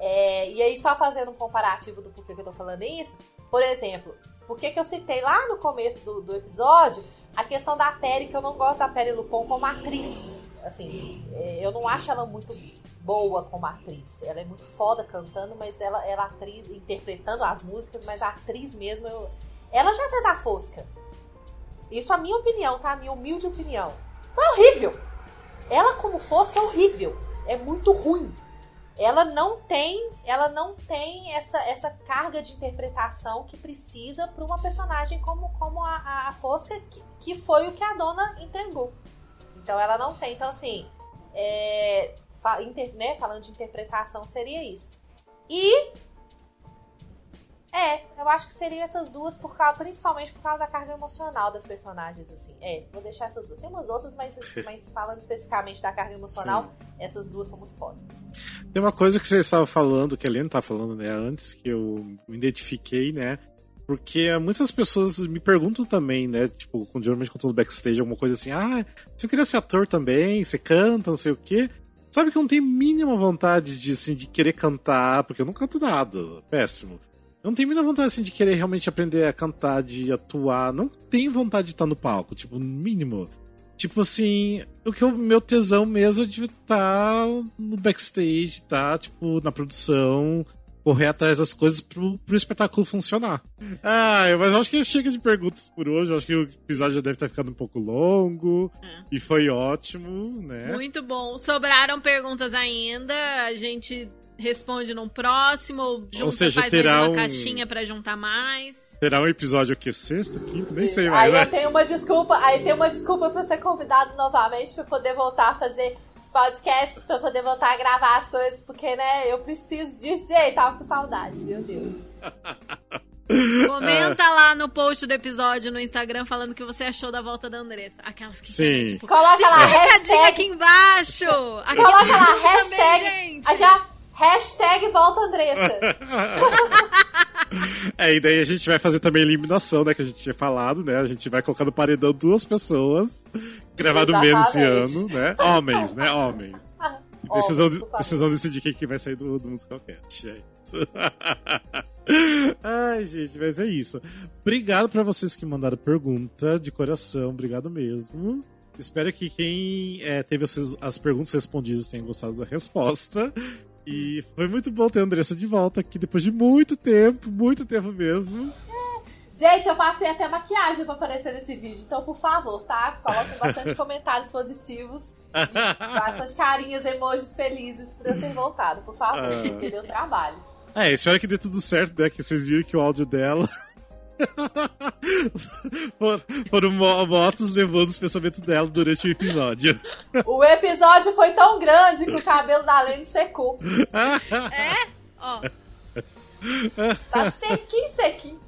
[0.00, 3.18] É, e aí, só fazendo um comparativo do porquê que eu tô falando isso,
[3.50, 4.14] por exemplo,
[4.46, 7.02] por que eu citei lá no começo do, do episódio
[7.36, 10.32] a questão da Perry, que eu não gosto da Perry Lupon como atriz.
[10.64, 12.56] Assim, é, eu não acho ela muito
[13.00, 14.22] boa como atriz.
[14.22, 18.28] Ela é muito foda cantando, mas ela, ela é atriz, interpretando as músicas, mas a
[18.28, 19.30] atriz mesmo, eu,
[19.72, 20.86] ela já fez a Fosca.
[21.90, 22.92] Isso é a minha opinião, tá?
[22.92, 23.92] A minha humilde opinião.
[24.34, 24.98] Foi horrível.
[25.70, 27.18] Ela como Fosca é horrível.
[27.46, 28.34] É muito ruim.
[28.96, 34.60] Ela não tem, ela não tem essa, essa carga de interpretação que precisa para uma
[34.60, 38.92] personagem como, como a, a, Fosca, que, que foi o que a dona entregou.
[39.56, 40.32] Então ela não tem.
[40.34, 40.90] Então, assim,
[41.32, 42.12] é,
[42.42, 44.90] fa- inter- né, falando de interpretação, seria isso.
[45.48, 45.92] E
[47.72, 51.52] é, eu acho que seriam essas duas, por causa, principalmente por causa da carga emocional
[51.52, 52.54] das personagens, assim.
[52.60, 53.60] É, vou deixar essas duas.
[53.60, 57.98] Tem umas outras, mas, mas falando especificamente da carga emocional, essas duas são muito foda.
[58.72, 61.68] Tem uma coisa que você estava falando, que a Helena estava falando, né, antes, que
[61.68, 63.38] eu me identifiquei, né?
[63.86, 66.48] Porque muitas pessoas me perguntam também, né?
[66.48, 68.84] Tipo, quando, geralmente quando eu tô no backstage, alguma coisa assim, ah,
[69.16, 71.70] você queria ser ator também, você canta, não sei o quê.
[72.10, 75.52] Sabe que eu não tenho mínima vontade de, assim, de querer cantar, porque eu não
[75.52, 76.18] canto nada.
[76.50, 77.00] Péssimo.
[77.42, 80.72] Eu não tenho mínima vontade, assim, de querer realmente aprender a cantar, de atuar.
[80.72, 83.30] Não tenho vontade de estar no palco, tipo, no mínimo.
[83.76, 88.98] Tipo assim, o que o meu tesão mesmo é de estar no backstage, tá?
[88.98, 90.44] Tipo, na produção,
[90.82, 93.40] correr atrás das coisas pro, pro espetáculo funcionar.
[93.84, 96.10] Ah, mas eu acho que chega de perguntas por hoje.
[96.10, 98.72] Eu acho que o episódio já deve estar ficando um pouco longo.
[98.82, 99.04] É.
[99.12, 100.72] E foi ótimo, né?
[100.72, 101.38] Muito bom.
[101.38, 103.14] Sobraram perguntas ainda.
[103.44, 104.08] A gente
[104.38, 106.08] responde num próximo.
[106.12, 108.96] Junta, seja, faz terá mais uma um- caixinha pra juntar mais.
[109.00, 109.92] Terá um episódio o quê?
[109.92, 110.72] Sexto, quinto?
[110.72, 111.42] Nem sei mais, aí né?
[111.44, 115.50] eu tenho uma desculpa, aí tem uma desculpa pra ser convidado novamente pra poder voltar
[115.50, 120.00] a fazer os podcasts, pra poder voltar a gravar as coisas, porque, né, eu preciso
[120.00, 121.92] disso, gente, tava com saudade, meu Deus.
[123.66, 127.50] Comenta lá no post do episódio no Instagram falando o que você achou da volta
[127.50, 128.00] da Andressa.
[128.02, 128.86] Aquelas que Sim.
[128.86, 131.24] tipo, Coloca lá, recadinho hashtag, aqui embaixo.
[131.66, 133.48] Aqui coloca lá, hashtag, também, gente.
[133.52, 135.78] aqui, ó, hashtag volta Andressa.
[137.96, 139.94] É, e daí a gente vai fazer também a eliminação, né?
[139.94, 140.98] Que a gente tinha falado, né?
[140.98, 143.24] A gente vai colocar no paredão duas pessoas.
[143.74, 145.34] Gravado menos esse ano, né?
[145.38, 146.10] Homens, né?
[146.12, 146.68] Homens.
[147.24, 147.96] E precisam, desculpa.
[147.96, 150.30] precisam decidir quem que vai sair do, do Musical Cast.
[150.30, 150.76] É isso.
[152.62, 154.00] Ai, gente, mas é isso.
[154.40, 157.30] Obrigado pra vocês que mandaram pergunta de coração.
[157.30, 158.44] Obrigado mesmo.
[158.78, 163.32] Espero que quem é, teve as, as perguntas respondidas tenha gostado da resposta.
[163.90, 167.64] E foi muito bom ter a Andressa de volta aqui depois de muito tempo, muito
[167.64, 168.52] tempo mesmo.
[169.32, 172.98] Gente, eu passei até maquiagem pra aparecer nesse vídeo, então, por favor, tá?
[173.02, 175.02] Coloquem bastante comentários positivos.
[175.32, 179.48] Bastante carinhas, emojis felizes por eu ter voltado, por favor, Ah.
[179.48, 180.36] porque deu trabalho.
[180.74, 182.10] É, espero que dê tudo certo, né?
[182.10, 183.48] Que vocês viram que o áudio dela.
[185.98, 189.78] For- Foram mo- motos levando os pensamentos dela durante o episódio.
[190.26, 193.58] O episódio foi tão grande que o cabelo da Lene secou.
[195.20, 195.40] Ó,
[197.10, 198.40] Tá sequinho, sequinho.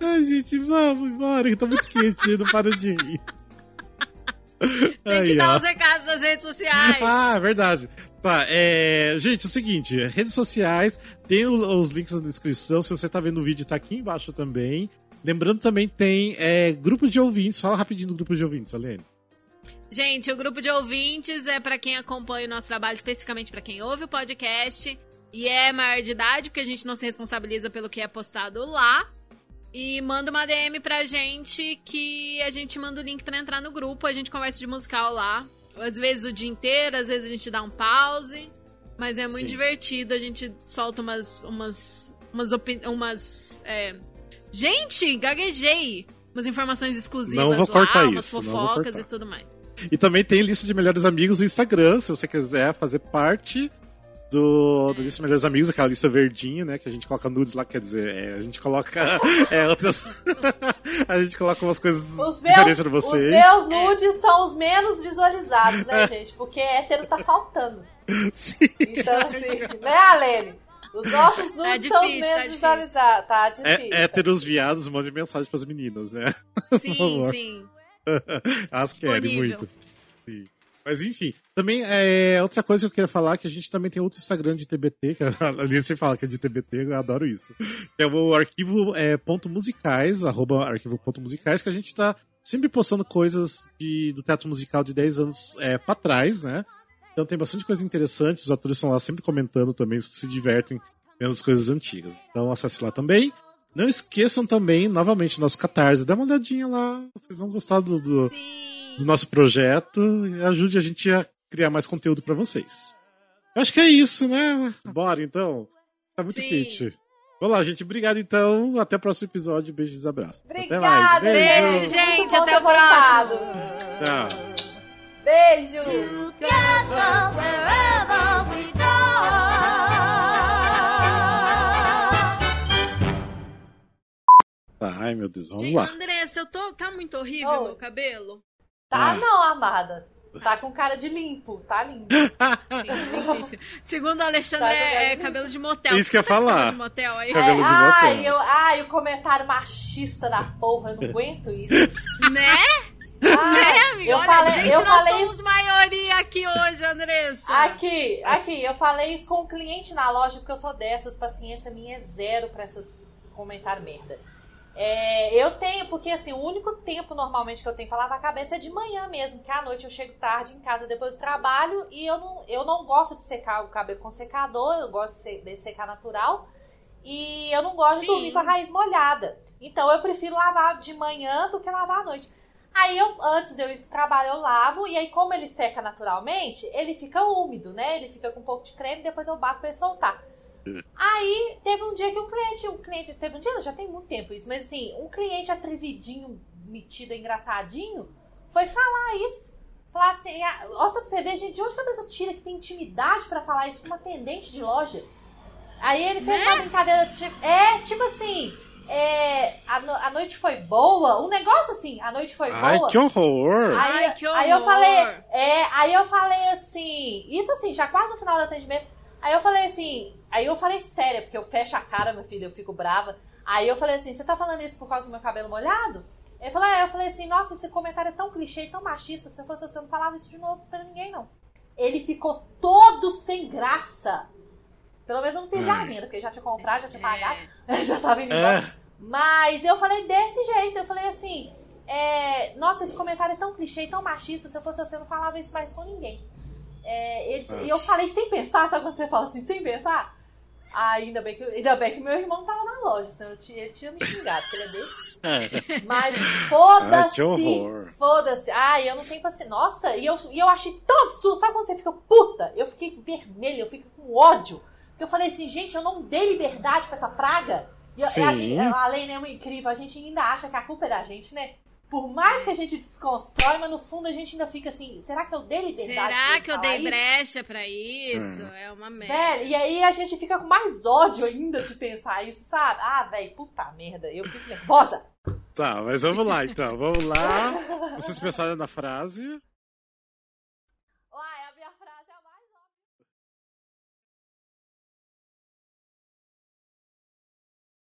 [0.00, 3.20] Ai, gente, vamos embora, que tá muito quente, não para de rir.
[4.58, 5.56] tem que Aí, dar ó.
[5.56, 6.96] os recados nas redes sociais.
[7.02, 7.88] Ah, verdade.
[8.22, 9.16] Tá, é...
[9.18, 13.40] Gente, é o seguinte, redes sociais, tem os links na descrição, se você tá vendo
[13.40, 14.90] o vídeo, tá aqui embaixo também.
[15.24, 19.04] Lembrando também tem é, grupo de ouvintes, fala rapidinho do grupo de ouvintes, Alene.
[19.90, 23.82] Gente, o grupo de ouvintes é pra quem acompanha o nosso trabalho, especificamente pra quem
[23.82, 24.98] ouve o podcast
[25.32, 28.64] e é maior de idade, porque a gente não se responsabiliza pelo que é postado
[28.66, 29.10] lá.
[29.72, 33.70] E manda uma DM pra gente que a gente manda o link pra entrar no
[33.70, 35.46] grupo, a gente conversa de musical lá.
[35.80, 38.50] Às vezes o dia inteiro, às vezes a gente dá um pause.
[38.96, 39.46] Mas é muito Sim.
[39.46, 41.44] divertido, a gente solta umas.
[41.44, 42.16] umas.
[42.32, 42.50] umas.
[42.84, 43.94] umas é...
[44.50, 46.06] Gente, gaguejei!
[46.34, 49.00] Umas informações exclusivas Não vou lá, cortar umas isso, não vou fofocas cortar.
[49.00, 49.46] e tudo mais.
[49.90, 53.70] E também tem lista de melhores amigos no Instagram, se você quiser fazer parte
[54.30, 56.78] do, do lista melhores amigos, aquela lista verdinha, né?
[56.78, 59.00] Que a gente coloca nudes lá, quer dizer, é, a gente coloca
[59.50, 60.06] é, outras.
[61.08, 63.30] a gente coloca umas coisas Os meus, diferentes pra os vocês.
[63.30, 66.32] meus nudes são os menos visualizados, né, gente?
[66.34, 67.82] Porque hétero tá faltando.
[68.32, 68.68] Sim.
[68.80, 70.54] Então, assim, né, Alene?
[70.94, 72.50] Os nossos nudes Tá são os difícil, tá menos difícil.
[72.52, 73.28] visualizados.
[73.28, 73.94] Tá difícil.
[73.94, 76.34] É, héteros viados mandem mensagem pras meninas, né?
[76.80, 77.66] Sim, sim.
[78.70, 79.68] Elas querem muito.
[80.26, 80.44] Sim.
[80.88, 84.00] Mas enfim, também é outra coisa que eu queria falar que a gente também tem
[84.00, 85.28] outro Instagram de TBT, que a
[85.60, 87.54] Alice fala que é de TBT, eu adoro isso.
[87.94, 92.16] Que é o arquivo é, ponto musicais, arroba arquivo ponto musicais, que a gente tá
[92.42, 96.64] sempre postando coisas de, do teatro musical de 10 anos é, pra trás, né?
[97.12, 100.80] Então tem bastante coisa interessante, os atores estão lá sempre comentando também, se divertem
[101.20, 102.14] vendo as coisas antigas.
[102.30, 103.30] Então acesse lá também.
[103.74, 106.04] Não esqueçam também, novamente, nosso Catarse.
[106.06, 108.32] Dá uma olhadinha lá, vocês vão gostar do- do.
[108.98, 112.94] Do nosso projeto e ajude a gente a criar mais conteúdo pra vocês.
[113.54, 114.74] Eu acho que é isso, né?
[114.84, 115.68] Bora então.
[116.14, 116.48] Tá muito Sim.
[116.48, 116.92] pitch.
[117.40, 117.84] Vamos lá, gente.
[117.84, 118.78] Obrigado então.
[118.80, 119.72] Até o próximo episódio.
[119.72, 120.42] Beijos e abraços.
[120.44, 121.22] Até Obrigada, mais.
[121.22, 121.72] Beijo.
[121.72, 122.34] Beijo, gente.
[122.34, 123.40] Até o próximo.
[124.04, 124.28] Tchau.
[125.24, 125.82] Beijo.
[125.82, 128.88] Together wherever we go.
[134.80, 135.48] Ai, meu Deus.
[135.48, 135.84] Vamos Gente, lá.
[135.90, 136.72] Andressa, eu tô.
[136.72, 137.64] Tá muito horrível Oi.
[137.64, 138.42] meu cabelo?
[138.88, 139.14] Tá Ah.
[139.14, 140.08] não, amada.
[140.42, 142.06] Tá com cara de limpo, tá limpo.
[143.82, 145.96] Segundo o Alexandre, Tá é, é cabelo de motel.
[145.96, 146.54] Isso que eu ia falar.
[146.54, 147.32] Cabelo de motel aí?
[147.32, 148.22] Cabelo de ai, motel.
[148.24, 151.74] eu, ai, o comentário machista da porra, eu não aguento isso.
[152.30, 152.46] Né?
[153.36, 154.10] Ai, É, amiga?
[154.12, 157.52] eu Olha, falei, gente, eu nós falei somos maioria aqui hoje, Andressa.
[157.64, 161.70] Aqui, aqui, eu falei isso com um cliente na loja, porque eu sou dessas, paciência
[161.70, 163.00] minha é zero pra esses
[163.34, 164.18] comentários merda.
[164.80, 168.22] É, eu tenho, porque assim, o único tempo normalmente que eu tenho pra lavar a
[168.22, 171.18] cabeça é de manhã mesmo, que à noite eu chego tarde em casa depois do
[171.20, 175.16] trabalho e eu não, eu não gosto de secar o cabelo com secador, eu gosto
[175.16, 176.46] de se- de secar natural.
[177.02, 178.06] E eu não gosto de Sim.
[178.06, 179.36] dormir com a raiz molhada.
[179.60, 182.30] Então eu prefiro lavar de manhã do que lavar à noite.
[182.72, 185.82] Aí eu, antes de eu ir pro trabalho, eu lavo, e aí, como ele seca
[185.82, 187.96] naturalmente, ele fica úmido, né?
[187.96, 190.22] Ele fica com um pouco de creme, depois eu bato pra ele soltar.
[190.96, 194.06] Aí teve um dia que um cliente, um cliente, teve um dia, já tem muito
[194.08, 198.08] tempo isso, mas assim, um cliente atrevidinho, metido, engraçadinho,
[198.52, 199.56] foi falar isso.
[199.92, 202.34] Falar assim, ah, olha só pra você ver, gente, de onde que a pessoa tira
[202.34, 205.02] que tem intimidade pra falar isso com uma atendente de loja?
[205.80, 208.52] Aí ele fez uma brincadeira, tipo, é, tipo assim,
[208.88, 212.90] é, a, no- a noite foi boa, um negócio assim, a noite foi Ai, boa.
[212.90, 213.78] que horror.
[213.78, 214.66] Aí, Ai, que aí eu horror.
[214.68, 218.86] falei, é, aí eu falei assim, isso assim, já quase no final do atendimento.
[219.20, 222.44] Aí eu falei assim, aí eu falei sério, porque eu fecho a cara, meu filho,
[222.44, 223.16] eu fico brava.
[223.44, 226.04] Aí eu falei assim, você tá falando isso por causa do meu cabelo molhado?
[226.40, 229.40] Ele falou, é, eu falei assim, nossa, esse comentário é tão clichê, tão machista, se
[229.40, 231.28] eu fosse você, eu não falava isso de novo pra ninguém, não.
[231.76, 234.26] Ele ficou todo sem graça.
[235.06, 237.02] Pelo menos eu não perdi a venda, porque já tinha comprado, já tinha É.
[237.02, 237.40] pagado,
[237.84, 238.58] já tava indo embora.
[238.58, 238.72] É.
[239.00, 241.52] Mas eu falei desse jeito, eu falei assim,
[241.86, 245.06] é, nossa, esse comentário é tão clichê, tão machista, se eu fosse você, eu não
[245.06, 246.24] falava isso mais com ninguém.
[246.90, 250.16] É, e eu falei sem pensar, sabe quando você fala assim, sem pensar?
[250.72, 253.64] Ah, ainda bem que, ainda bem que meu irmão tava na loja, senão eu tinha,
[253.64, 255.18] ele tinha me xingado, porque ele é desse.
[255.22, 255.80] É.
[255.86, 256.14] Mas
[256.48, 257.14] foda-se,
[257.98, 258.50] foda-se.
[258.50, 259.48] Ai, eu não tenho paciência.
[259.48, 261.40] Nossa, e eu, e eu achei tão absurdo.
[261.40, 262.52] Sabe quando você fica puta?
[262.56, 264.62] Eu fiquei vermelha, eu fico com ódio.
[264.90, 267.68] Porque eu falei assim, gente, eu não dei liberdade pra essa praga.
[267.96, 268.22] E eu- Sim.
[268.24, 270.88] a, gente, a lei é muito incrível, a gente ainda acha que a culpa é
[270.88, 271.54] da gente, né?
[271.90, 275.24] Por mais que a gente desconstrói, mas no fundo a gente ainda fica assim, será
[275.24, 275.94] que eu dei liberdade?
[275.94, 276.84] pra Será que eu dei isso?
[276.84, 278.42] brecha pra isso?
[278.42, 279.14] É uma merda.
[279.14, 282.80] Velho, e aí a gente fica com mais ódio ainda de pensar isso, sabe?
[282.82, 285.02] Ah, velho, puta merda, eu fico nervosa.
[285.54, 286.76] Tá, mas vamos lá então.
[286.76, 287.94] Vamos lá.
[287.96, 289.40] Vocês pensaram na frase?